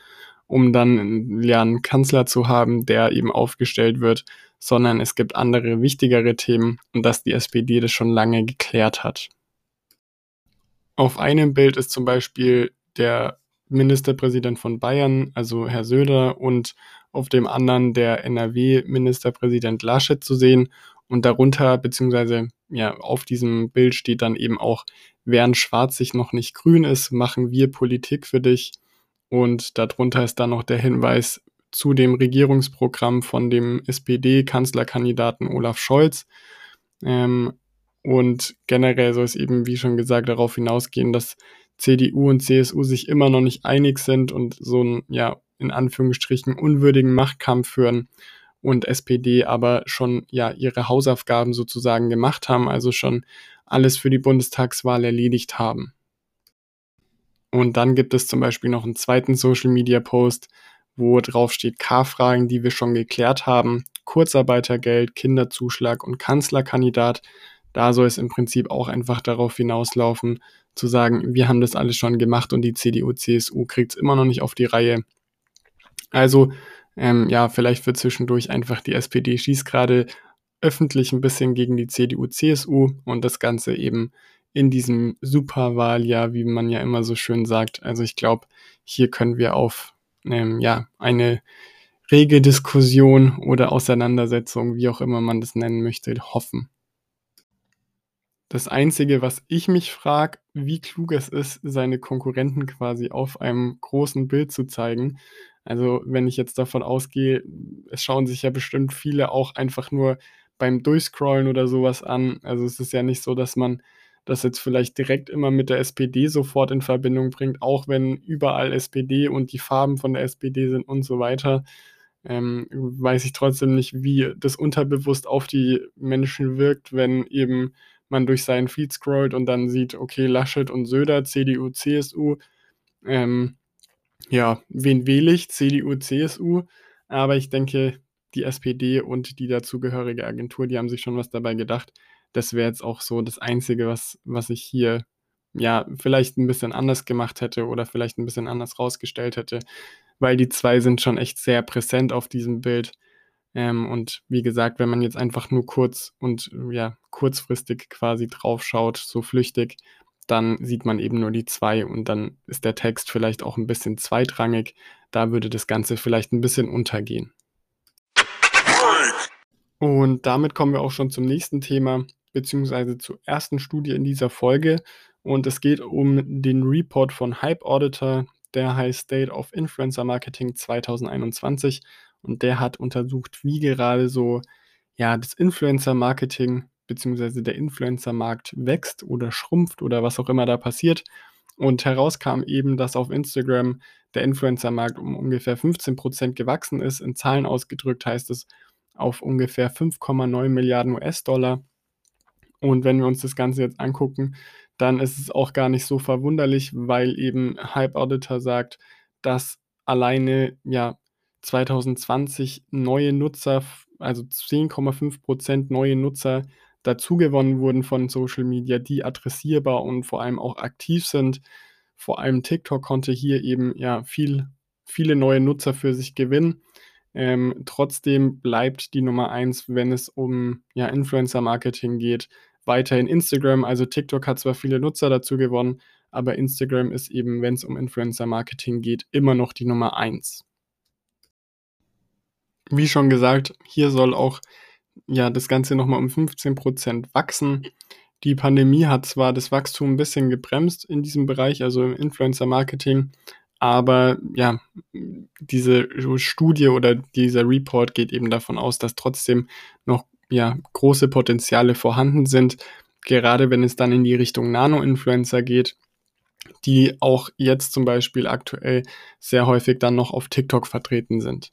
um 0.47 0.73
dann 0.73 0.99
einen 0.99 1.83
Kanzler 1.83 2.27
zu 2.27 2.49
haben, 2.49 2.87
der 2.87 3.13
eben 3.13 3.33
aufgestellt 3.33 4.01
wird, 4.01 4.25
sondern 4.59 5.01
es 5.01 5.15
gibt 5.15 5.37
andere, 5.37 5.83
wichtigere 5.83 6.37
Themen 6.37 6.79
und 6.93 7.05
dass 7.05 7.23
die 7.23 7.33
SPD 7.33 7.81
das 7.81 7.93
schon 7.93 8.11
lange 8.11 8.45
geklärt 8.45 9.05
hat. 9.05 9.29
Auf 10.97 11.19
einem 11.19 11.55
Bild 11.55 11.77
ist 11.77 11.91
zum 11.91 12.05
Beispiel 12.05 12.73
der 12.97 13.39
Ministerpräsident 13.69 14.59
von 14.59 14.79
Bayern, 14.79 15.31
also 15.35 15.69
Herr 15.69 15.85
Söder, 15.85 16.41
und 16.41 16.75
auf 17.13 17.29
dem 17.29 17.47
anderen 17.47 17.95
der 17.95 18.25
NRW-Ministerpräsident 18.25 19.83
Laschet 19.83 20.23
zu 20.23 20.35
sehen. 20.35 20.73
Und 21.09 21.25
darunter, 21.25 21.79
beziehungsweise 21.79 22.49
ja, 22.69 22.97
auf 22.97 23.25
diesem 23.25 23.71
Bild 23.71 23.95
steht 23.95 24.23
dann 24.23 24.37
eben 24.37 24.59
auch, 24.59 24.85
während 25.25 25.57
Schwarz 25.57 25.97
sich 25.97 26.15
noch 26.15 26.33
nicht 26.33 26.55
grün 26.55 26.85
ist, 26.85 27.11
machen 27.11 27.51
wir 27.51 27.71
Politik 27.71 28.27
für 28.27 28.41
dich. 28.41 28.73
Und 29.29 29.79
darunter 29.79 30.25
ist 30.25 30.37
dann 30.37 30.51
noch 30.51 30.63
der 30.63 30.79
Hinweis, 30.79 31.41
zu 31.77 31.93
dem 31.93 32.15
Regierungsprogramm 32.15 33.23
von 33.23 33.51
dem 33.51 33.83
SPD-Kanzlerkandidaten 33.87 35.47
Olaf 35.49 35.77
Scholz. 35.77 36.27
Ähm, 37.03 37.53
und 38.03 38.55
generell 38.67 39.13
soll 39.13 39.25
es 39.25 39.37
eben, 39.37 39.67
wie 39.67 39.77
schon 39.77 39.99
gesagt, 39.99 40.31
darauf 40.31 40.55
hinausgehen, 40.55 41.13
dass 41.13 41.37
CDU 41.77 42.31
und 42.31 42.41
CSU 42.41 42.83
sich 42.83 43.09
immer 43.09 43.29
noch 43.29 43.43
nicht 43.43 43.67
einig 43.67 43.99
sind 43.99 44.33
und 44.33 44.57
so 44.59 44.81
einen, 44.81 45.03
ja, 45.09 45.37
in 45.59 45.71
Anführungsstrichen 45.71 46.59
unwürdigen 46.59 47.13
Machtkampf 47.13 47.69
führen 47.69 48.09
und 48.63 48.87
SPD 48.87 49.45
aber 49.45 49.83
schon, 49.85 50.25
ja, 50.31 50.53
ihre 50.53 50.89
Hausaufgaben 50.89 51.53
sozusagen 51.53 52.09
gemacht 52.09 52.49
haben, 52.49 52.71
also 52.71 52.91
schon 52.91 53.27
alles 53.67 53.99
für 53.99 54.09
die 54.09 54.19
Bundestagswahl 54.19 55.05
erledigt 55.05 55.59
haben. 55.59 55.93
Und 57.51 57.77
dann 57.77 57.95
gibt 57.95 58.15
es 58.15 58.29
zum 58.29 58.41
Beispiel 58.41 58.71
noch 58.71 58.85
einen 58.85 58.97
zweiten 58.97 59.35
Social 59.35 59.71
Media 59.71 60.01
Post, 60.01 60.49
wo 60.97 61.21
drauf 61.21 61.53
steht 61.53 61.79
K-Fragen, 61.79 62.49
die 62.49 62.63
wir 62.63 62.71
schon 62.71 62.95
geklärt 62.95 63.47
haben, 63.47 63.85
Kurzarbeitergeld, 64.05 65.15
Kinderzuschlag 65.15 66.05
und 66.05 66.19
Kanzlerkandidat. 66.19 67.23
da 67.73 67.93
soll 67.93 68.07
es 68.07 68.17
im 68.17 68.29
Prinzip 68.29 68.71
auch 68.71 68.89
einfach 68.89 69.21
darauf 69.21 69.57
hinauslaufen, 69.57 70.43
zu 70.75 70.87
sagen, 70.87 71.35
wir 71.35 71.49
haben 71.49 71.61
das 71.61 71.75
alles 71.75 71.97
schon 71.97 72.19
gemacht 72.19 72.53
und 72.53 72.63
die 72.63 72.75
CDU, 72.75 73.13
CSU 73.13 73.67
kriegt 73.67 73.93
es 73.93 73.99
immer 73.99 74.17
noch 74.17 74.25
nicht 74.25 74.43
auf 74.43 74.55
die 74.55 74.65
Reihe. 74.65 75.03
Also, 76.11 76.53
ähm, 76.97 77.29
ja, 77.29 77.49
vielleicht 77.49 77.85
für 77.85 77.93
zwischendurch 77.93 78.51
einfach 78.51 78.81
die 78.81 78.95
SPD 78.95 79.37
schießt 79.37 79.65
gerade 79.65 80.07
öffentlich 80.61 81.13
ein 81.13 81.21
bisschen 81.21 81.55
gegen 81.55 81.77
die 81.77 81.87
CDU, 81.87 82.27
CSU 82.27 82.93
und 83.05 83.25
das 83.25 83.39
Ganze 83.39 83.75
eben 83.75 84.13
in 84.53 84.71
diesem 84.71 85.19
Superwahljahr, 85.21 86.33
wie 86.33 86.45
man 86.45 86.71
ja 86.71 86.81
immer 86.81 87.05
so 87.05 87.15
schön 87.15 87.45
sagt. 87.45 87.83
Also 87.83 88.03
ich 88.03 88.17
glaube, 88.17 88.47
hier 88.85 89.11
können 89.11 89.37
wir 89.37 89.55
auf 89.55 89.93
ähm, 90.27 90.61
ja, 90.61 90.89
eine 90.99 91.43
rege 92.11 92.41
Diskussion 92.41 93.39
oder 93.39 93.73
Auseinandersetzung, 93.73 94.77
wie 94.77 94.89
auch 94.89 95.01
immer 95.01 95.21
man 95.21 95.41
das 95.41 95.55
nennen 95.55 95.83
möchte, 95.83 96.15
hoffen. 96.21 96.69
Das 98.49 98.69
Einzige, 98.69 99.23
was 99.23 99.43
ich 99.49 99.67
mich 99.67 99.91
frage, 99.91 100.39
wie 100.55 100.81
klug 100.81 101.13
es 101.13 101.29
ist, 101.29 101.59
seine 101.65 101.99
Konkurrenten 101.99 102.67
quasi 102.67 103.11
auf 103.11 103.41
einem 103.41 103.79
großen 103.81 104.29
Bild 104.29 104.53
zu 104.53 104.65
zeigen. 104.65 105.19
Also 105.65 106.01
wenn 106.07 106.29
ich 106.29 106.37
jetzt 106.37 106.59
davon 106.59 106.85
ausgehe, 106.85 107.43
es 107.91 108.05
schauen 108.05 108.27
sich 108.29 108.43
ja 108.43 108.51
bestimmt 108.51 108.95
viele 108.95 109.33
auch 109.33 109.57
einfach 109.57 109.91
nur 109.91 110.19
beim 110.59 110.85
Durchscrollen 110.85 111.49
oder 111.49 111.67
sowas 111.67 112.05
an. 112.05 112.39
Also 112.45 112.65
es 112.65 112.79
ist 112.79 112.93
ja 112.93 113.03
nicht 113.03 113.23
so, 113.23 113.35
dass 113.35 113.57
man 113.57 113.83
das 114.27 114.43
jetzt 114.43 114.59
vielleicht 114.59 114.99
direkt 114.99 115.31
immer 115.31 115.51
mit 115.51 115.71
der 115.71 115.79
SPD 115.79 116.27
sofort 116.27 116.71
in 116.71 116.83
Verbindung 116.83 117.31
bringt, 117.31 117.63
auch 117.63 117.89
wenn 117.89 118.17
überall 118.17 118.73
SPD 118.73 119.29
und 119.29 119.53
die 119.53 119.59
Farben 119.59 119.97
von 119.97 120.13
der 120.13 120.23
SPD 120.23 120.69
sind 120.69 120.87
und 120.87 121.03
so 121.05 121.19
weiter 121.19 121.65
ähm, 122.27 122.67
weiß 122.71 123.25
ich 123.25 123.33
trotzdem 123.33 123.75
nicht, 123.75 124.03
wie 124.03 124.33
das 124.37 124.57
unterbewusst 124.57 125.27
auf 125.27 125.47
die 125.47 125.81
Menschen 125.95 126.59
wirkt, 126.59 126.93
wenn 126.93 127.25
eben 127.27 127.73
man 128.09 128.27
durch 128.27 128.45
seinen 128.45 128.69
Feed 128.69 128.93
scrollt 128.93 129.33
und 129.35 129.47
dann 129.47 129.69
sieht, 129.69 129.95
okay, 129.95 130.27
Laschet 130.27 130.71
und 130.71 130.87
Söder, 130.87 131.25
CDU, 131.25 131.71
CSU. 131.71 132.37
Ähm, 133.05 133.57
ja, 134.29 134.61
wen 134.69 135.07
wähle 135.07 135.33
ich? 135.33 135.51
CDU, 135.51 135.97
CSU. 135.97 136.63
Aber 137.09 137.37
ich 137.37 137.51
denke, 137.51 138.01
die 138.35 138.43
SPD 138.45 139.01
und 139.01 139.39
die 139.39 139.49
dazugehörige 139.49 140.27
Agentur, 140.27 140.67
die 140.67 140.79
haben 140.79 140.89
sich 140.89 141.01
schon 141.03 141.17
was 141.17 141.31
dabei 141.31 141.55
gedacht. 141.55 141.93
Das 142.37 142.53
wäre 142.53 142.69
jetzt 142.69 142.83
auch 142.83 143.01
so 143.01 143.23
das 143.23 143.39
Einzige, 143.39 143.89
was, 143.89 144.19
was 144.25 144.51
ich 144.51 144.63
hier 144.63 145.05
ja 145.55 145.87
vielleicht 145.97 146.37
ein 146.37 146.47
bisschen 146.47 146.73
anders 146.73 147.05
gemacht 147.05 147.41
hätte 147.41 147.67
oder 147.67 147.87
vielleicht 147.87 148.19
ein 148.19 148.27
bisschen 148.27 148.47
anders 148.47 148.79
rausgestellt 148.79 149.37
hätte 149.37 149.61
weil 150.19 150.37
die 150.37 150.49
zwei 150.49 150.81
sind 150.81 151.01
schon 151.01 151.19
echt 151.19 151.39
sehr 151.39 151.63
präsent 151.63 152.13
auf 152.13 152.29
diesem 152.29 152.61
Bild. 152.61 152.93
Ähm, 153.55 153.91
und 153.91 154.23
wie 154.29 154.43
gesagt, 154.43 154.79
wenn 154.79 154.89
man 154.89 155.03
jetzt 155.03 155.17
einfach 155.17 155.51
nur 155.51 155.67
kurz 155.67 156.15
und 156.19 156.51
ja, 156.71 156.99
kurzfristig 157.11 157.89
quasi 157.89 158.27
draufschaut, 158.27 158.97
so 158.99 159.23
flüchtig, 159.23 159.77
dann 160.27 160.59
sieht 160.65 160.85
man 160.85 160.99
eben 160.99 161.21
nur 161.21 161.31
die 161.31 161.45
zwei 161.45 161.87
und 161.87 162.09
dann 162.09 162.39
ist 162.47 162.65
der 162.65 162.75
Text 162.75 163.11
vielleicht 163.11 163.43
auch 163.43 163.57
ein 163.57 163.67
bisschen 163.67 163.97
zweitrangig. 163.97 164.75
Da 165.11 165.31
würde 165.31 165.49
das 165.49 165.67
Ganze 165.67 165.97
vielleicht 165.97 166.33
ein 166.33 166.41
bisschen 166.41 166.69
untergehen. 166.69 167.33
Und 169.79 170.27
damit 170.27 170.55
kommen 170.55 170.73
wir 170.73 170.81
auch 170.81 170.91
schon 170.91 171.11
zum 171.11 171.25
nächsten 171.25 171.61
Thema, 171.61 172.07
beziehungsweise 172.37 172.99
zur 172.99 173.19
ersten 173.25 173.59
Studie 173.59 173.93
in 173.93 174.05
dieser 174.05 174.29
Folge. 174.29 174.83
Und 175.23 175.47
es 175.47 175.63
geht 175.63 175.81
um 175.81 176.43
den 176.43 176.65
Report 176.65 177.11
von 177.11 177.41
Hype 177.41 177.65
Auditor, 177.65 178.27
der 178.53 178.77
heißt 178.77 179.01
State 179.01 179.33
of 179.33 179.55
Influencer 179.55 180.05
Marketing 180.05 180.55
2021 180.55 181.81
und 182.21 182.43
der 182.43 182.61
hat 182.61 182.77
untersucht, 182.77 183.43
wie 183.43 183.59
gerade 183.59 184.11
so 184.11 184.43
ja 184.97 185.17
das 185.17 185.33
Influencer 185.33 185.95
Marketing 185.95 186.65
bzw. 186.89 187.41
der 187.41 187.55
Influencer 187.55 188.13
Markt 188.13 188.53
wächst 188.55 189.03
oder 189.03 189.33
schrumpft 189.33 189.81
oder 189.81 190.03
was 190.03 190.19
auch 190.19 190.29
immer 190.29 190.45
da 190.45 190.59
passiert. 190.59 191.05
Und 191.57 191.87
herauskam 191.87 192.43
eben, 192.43 192.77
dass 192.77 192.97
auf 192.97 193.11
Instagram 193.11 193.81
der 194.13 194.25
Influencer-Markt 194.25 194.99
um 194.99 195.17
ungefähr 195.17 195.57
15% 195.57 196.35
gewachsen 196.35 196.83
ist. 196.83 197.01
In 197.01 197.15
Zahlen 197.15 197.47
ausgedrückt 197.47 198.05
heißt 198.05 198.29
es 198.29 198.47
auf 198.93 199.23
ungefähr 199.23 199.73
5,9 199.73 200.51
Milliarden 200.51 200.93
US-Dollar. 200.93 201.63
Und 202.61 202.85
wenn 202.85 202.99
wir 202.99 203.07
uns 203.07 203.21
das 203.21 203.37
Ganze 203.37 203.63
jetzt 203.63 203.81
angucken, 203.81 204.35
dann 204.79 205.01
ist 205.01 205.19
es 205.19 205.31
auch 205.31 205.53
gar 205.53 205.69
nicht 205.69 205.87
so 205.87 205.99
verwunderlich, 205.99 206.71
weil 206.75 207.19
eben 207.19 207.57
Hype 207.59 207.97
Auditor 207.97 208.41
sagt, 208.41 208.79
dass 209.23 209.59
alleine 209.85 210.59
ja 210.65 210.99
2020 211.43 212.65
neue 212.71 213.13
Nutzer, 213.13 213.63
also 213.99 214.23
10,5% 214.23 215.67
neue 215.71 215.97
Nutzer 215.97 216.43
dazugewonnen 216.83 217.61
wurden 217.61 217.83
von 217.83 218.09
Social 218.09 218.45
Media, 218.45 218.79
die 218.79 219.05
adressierbar 219.05 219.83
und 219.83 220.05
vor 220.05 220.23
allem 220.23 220.39
auch 220.39 220.57
aktiv 220.57 221.07
sind. 221.07 221.41
Vor 221.97 222.19
allem 222.19 222.43
TikTok 222.43 222.83
konnte 222.83 223.13
hier 223.13 223.43
eben 223.43 223.77
ja 223.77 224.05
viel, 224.05 224.47
viele 224.85 225.17
neue 225.17 225.41
Nutzer 225.41 225.75
für 225.75 225.95
sich 225.95 226.15
gewinnen. 226.15 226.63
Ähm, 227.17 227.63
trotzdem 227.65 228.41
bleibt 228.41 228.93
die 228.93 229.01
Nummer 229.01 229.31
eins, 229.31 229.65
wenn 229.69 229.91
es 229.91 230.11
um 230.11 230.63
ja, 230.75 230.87
Influencer-Marketing 230.89 231.99
geht, 231.99 232.29
weiterhin 232.67 233.07
Instagram. 233.07 233.65
Also 233.65 233.87
TikTok 233.87 234.27
hat 234.27 234.39
zwar 234.39 234.53
viele 234.53 234.79
Nutzer 234.79 235.09
dazu 235.09 235.39
gewonnen, 235.39 235.81
aber 236.11 236.37
Instagram 236.37 236.93
ist 236.93 237.11
eben, 237.11 237.41
wenn 237.41 237.55
es 237.55 237.65
um 237.65 237.79
Influencer-Marketing 237.79 238.83
geht, 238.83 239.07
immer 239.13 239.35
noch 239.35 239.55
die 239.55 239.65
Nummer 239.65 239.97
eins. 239.97 240.45
Wie 242.71 242.87
schon 242.87 243.09
gesagt, 243.09 243.55
hier 243.65 243.89
soll 243.91 244.13
auch 244.13 244.43
ja 245.07 245.31
das 245.31 245.49
Ganze 245.49 245.75
nochmal 245.75 246.01
um 246.01 246.09
15% 246.09 247.15
wachsen. 247.15 247.67
Die 248.25 248.35
Pandemie 248.35 248.85
hat 248.85 249.07
zwar 249.07 249.33
das 249.33 249.51
Wachstum 249.51 249.93
ein 249.93 249.97
bisschen 249.97 250.29
gebremst 250.29 250.85
in 250.85 251.03
diesem 251.03 251.25
Bereich, 251.25 251.63
also 251.63 251.83
im 251.83 251.97
Influencer-Marketing, 251.97 253.13
aber 253.67 254.19
ja, 254.35 254.61
diese 255.41 255.89
Studie 256.19 256.69
oder 256.69 256.95
dieser 256.95 257.49
Report 257.49 257.95
geht 257.95 258.13
eben 258.13 258.31
davon 258.31 258.59
aus, 258.59 258.79
dass 258.79 258.95
trotzdem 258.95 259.49
noch 259.85 260.05
ja, 260.31 260.59
große 260.73 261.09
Potenziale 261.09 261.75
vorhanden 261.75 262.27
sind, 262.27 262.57
gerade 263.05 263.51
wenn 263.51 263.63
es 263.63 263.77
dann 263.77 263.93
in 263.93 264.05
die 264.05 264.15
Richtung 264.15 264.51
Nano-Influencer 264.51 265.43
geht, 265.43 265.77
die 266.65 266.97
auch 267.01 267.31
jetzt 267.37 267.73
zum 267.73 267.85
Beispiel 267.85 268.27
aktuell 268.27 268.83
sehr 269.19 269.47
häufig 269.47 269.79
dann 269.79 269.95
noch 269.95 270.13
auf 270.13 270.29
TikTok 270.29 270.67
vertreten 270.67 271.21
sind. 271.21 271.51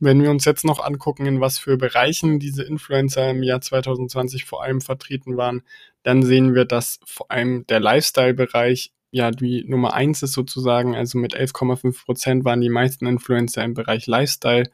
Wenn 0.00 0.22
wir 0.22 0.30
uns 0.30 0.44
jetzt 0.44 0.64
noch 0.64 0.84
angucken, 0.84 1.26
in 1.26 1.40
was 1.40 1.58
für 1.58 1.76
Bereichen 1.76 2.38
diese 2.38 2.64
Influencer 2.64 3.30
im 3.30 3.42
Jahr 3.42 3.60
2020 3.60 4.44
vor 4.44 4.62
allem 4.62 4.80
vertreten 4.80 5.36
waren, 5.36 5.62
dann 6.02 6.22
sehen 6.22 6.54
wir, 6.54 6.64
dass 6.64 7.00
vor 7.04 7.30
allem 7.30 7.66
der 7.68 7.80
Lifestyle-Bereich 7.80 8.92
ja 9.14 9.30
die 9.30 9.64
Nummer 9.64 9.94
eins 9.94 10.24
ist 10.24 10.32
sozusagen. 10.32 10.96
Also 10.96 11.18
mit 11.18 11.36
11,5 11.36 12.04
Prozent 12.04 12.44
waren 12.44 12.60
die 12.60 12.68
meisten 12.68 13.06
Influencer 13.06 13.62
im 13.62 13.72
Bereich 13.72 14.08
Lifestyle. 14.08 14.68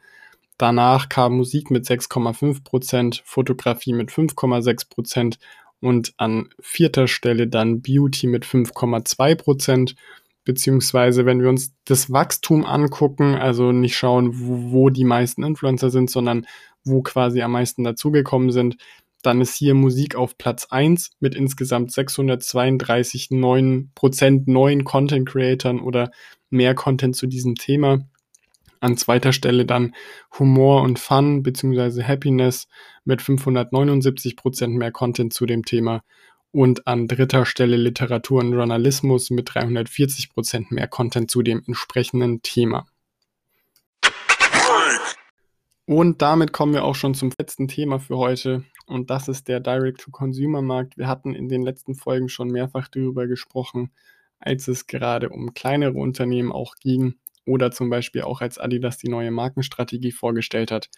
Danach 0.57 1.09
kam 1.09 1.37
Musik 1.37 1.69
mit 1.69 1.85
6,5 1.85 2.63
Prozent, 2.63 3.21
Fotografie 3.23 3.93
mit 3.93 4.09
5,6 4.09 4.89
Prozent 4.89 5.39
und 5.79 6.13
an 6.17 6.49
vierter 6.59 7.07
Stelle 7.07 7.47
dann 7.47 7.83
Beauty 7.83 8.25
mit 8.25 8.43
5,2 8.43 9.35
Prozent. 9.35 9.95
Beziehungsweise, 10.43 11.27
wenn 11.27 11.39
wir 11.39 11.49
uns 11.49 11.75
das 11.85 12.11
Wachstum 12.11 12.65
angucken, 12.65 13.35
also 13.35 13.71
nicht 13.71 13.95
schauen, 13.95 14.31
wo, 14.33 14.71
wo 14.71 14.89
die 14.89 15.03
meisten 15.03 15.43
Influencer 15.43 15.91
sind, 15.91 16.09
sondern 16.09 16.47
wo 16.83 17.03
quasi 17.03 17.43
am 17.43 17.51
meisten 17.51 17.83
dazugekommen 17.83 18.51
sind, 18.51 18.77
dann 19.21 19.41
ist 19.41 19.55
hier 19.55 19.73
Musik 19.73 20.15
auf 20.15 20.37
Platz 20.37 20.67
1 20.69 21.11
mit 21.19 21.35
insgesamt 21.35 21.91
632 21.91 23.31
neuen 23.31 23.91
Prozent 23.95 24.47
neuen 24.47 24.83
Content 24.83 25.27
Creatern 25.27 25.79
oder 25.79 26.11
mehr 26.49 26.75
Content 26.75 27.15
zu 27.15 27.27
diesem 27.27 27.55
Thema. 27.55 27.99
An 28.79 28.97
zweiter 28.97 29.31
Stelle 29.31 29.65
dann 29.65 29.95
Humor 30.39 30.81
und 30.81 30.97
Fun 30.97 31.43
bzw. 31.43 32.03
Happiness 32.03 32.67
mit 33.05 33.21
579 33.21 34.35
Prozent 34.35 34.75
mehr 34.75 34.91
Content 34.91 35.33
zu 35.33 35.45
dem 35.45 35.63
Thema. 35.65 36.03
Und 36.51 36.87
an 36.87 37.07
dritter 37.07 37.45
Stelle 37.45 37.77
Literatur 37.77 38.41
und 38.41 38.51
Journalismus 38.51 39.29
mit 39.29 39.53
340 39.53 40.31
Prozent 40.31 40.71
mehr 40.71 40.87
Content 40.87 41.31
zu 41.31 41.43
dem 41.43 41.61
entsprechenden 41.65 42.41
Thema. 42.41 42.85
Und 45.85 46.21
damit 46.21 46.53
kommen 46.53 46.73
wir 46.73 46.83
auch 46.83 46.95
schon 46.95 47.13
zum 47.13 47.31
letzten 47.37 47.67
Thema 47.67 47.99
für 47.99 48.17
heute. 48.17 48.63
Und 48.91 49.09
das 49.09 49.27
ist 49.27 49.47
der 49.47 49.59
Direct-to-Consumer-Markt. 49.59 50.97
Wir 50.97 51.07
hatten 51.07 51.33
in 51.33 51.47
den 51.47 51.61
letzten 51.61 51.95
Folgen 51.95 52.29
schon 52.29 52.49
mehrfach 52.49 52.87
darüber 52.89 53.25
gesprochen, 53.25 53.91
als 54.39 54.67
es 54.67 54.85
gerade 54.85 55.29
um 55.29 55.53
kleinere 55.53 55.97
Unternehmen 55.97 56.51
auch 56.51 56.75
ging 56.75 57.15
oder 57.45 57.71
zum 57.71 57.89
Beispiel 57.89 58.23
auch 58.23 58.41
als 58.41 58.57
Adidas 58.57 58.97
die 58.97 59.09
neue 59.09 59.31
Markenstrategie 59.31 60.11
vorgestellt 60.11 60.71
hat. 60.71 60.89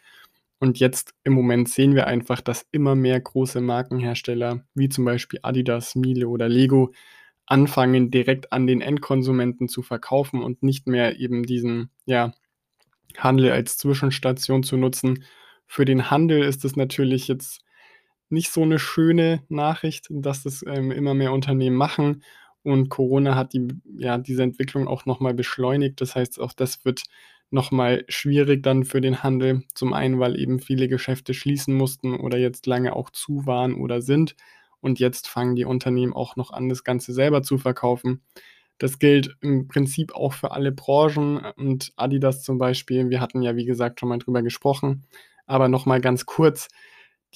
Und 0.60 0.80
jetzt 0.80 1.14
im 1.24 1.34
Moment 1.34 1.70
sehen 1.70 1.94
wir 1.94 2.08
einfach, 2.08 2.42
dass 2.42 2.66
immer 2.72 2.96
mehr 2.96 3.20
große 3.20 3.62
Markenhersteller, 3.62 4.66
wie 4.74 4.90
zum 4.90 5.06
Beispiel 5.06 5.40
Adidas, 5.44 5.96
Miele 5.96 6.28
oder 6.30 6.50
Lego, 6.50 6.94
anfangen 7.46 8.10
direkt 8.10 8.54
an 8.54 8.66
den 8.66 8.82
Endkonsumenten 8.82 9.68
zu 9.68 9.82
verkaufen 9.82 10.42
und 10.42 10.64
nicht 10.64 10.88
mehr 10.88 11.20
eben 11.20 11.44
diesen 11.44 11.90
ja, 12.06 12.34
Handel 13.18 13.52
als 13.52 13.78
Zwischenstation 13.78 14.64
zu 14.64 14.78
nutzen. 14.78 15.26
Für 15.68 15.86
den 15.86 16.10
Handel 16.10 16.42
ist 16.44 16.66
es 16.66 16.76
natürlich 16.76 17.28
jetzt 17.28 17.62
nicht 18.34 18.52
so 18.52 18.64
eine 18.64 18.80
schöne 18.80 19.44
Nachricht, 19.50 20.08
dass 20.12 20.44
das, 20.44 20.64
ähm, 20.68 20.92
immer 20.92 21.14
mehr 21.14 21.32
Unternehmen 21.34 21.78
machen 21.78 22.24
und 22.64 22.90
Corona 22.90 23.36
hat 23.36 23.54
die 23.54 23.68
ja, 23.98 24.18
diese 24.18 24.44
Entwicklung 24.44 24.88
auch 24.88 25.06
noch 25.06 25.20
mal 25.20 25.34
beschleunigt. 25.34 26.00
Das 26.02 26.16
heißt, 26.16 26.40
auch 26.40 26.54
das 26.54 26.86
wird 26.86 27.04
noch 27.52 27.72
mal 27.72 28.04
schwierig 28.08 28.64
dann 28.64 28.84
für 28.86 29.02
den 29.02 29.22
Handel. 29.22 29.64
Zum 29.76 29.94
einen, 29.94 30.20
weil 30.20 30.40
eben 30.40 30.60
viele 30.60 30.88
Geschäfte 30.88 31.34
schließen 31.34 31.76
mussten 31.76 32.16
oder 32.16 32.38
jetzt 32.38 32.66
lange 32.66 32.96
auch 32.96 33.10
zu 33.12 33.46
waren 33.46 33.76
oder 33.76 34.02
sind. 34.02 34.36
Und 34.82 35.00
jetzt 35.00 35.28
fangen 35.28 35.56
die 35.56 35.66
Unternehmen 35.66 36.14
auch 36.14 36.36
noch 36.36 36.52
an, 36.52 36.70
das 36.70 36.84
Ganze 36.84 37.14
selber 37.14 37.44
zu 37.44 37.58
verkaufen. 37.58 38.22
Das 38.80 38.98
gilt 39.00 39.36
im 39.42 39.68
Prinzip 39.68 40.14
auch 40.16 40.34
für 40.34 40.52
alle 40.52 40.72
Branchen 40.72 41.38
und 41.58 41.94
Adidas 41.96 42.44
zum 42.44 42.58
Beispiel. 42.58 43.10
Wir 43.10 43.22
hatten 43.22 43.42
ja, 43.42 43.56
wie 43.56 43.66
gesagt, 43.66 44.00
schon 44.00 44.10
mal 44.10 44.18
drüber 44.20 44.42
gesprochen. 44.42 45.04
Aber 45.46 45.68
noch 45.68 45.86
mal 45.86 46.02
ganz 46.02 46.26
kurz. 46.26 46.70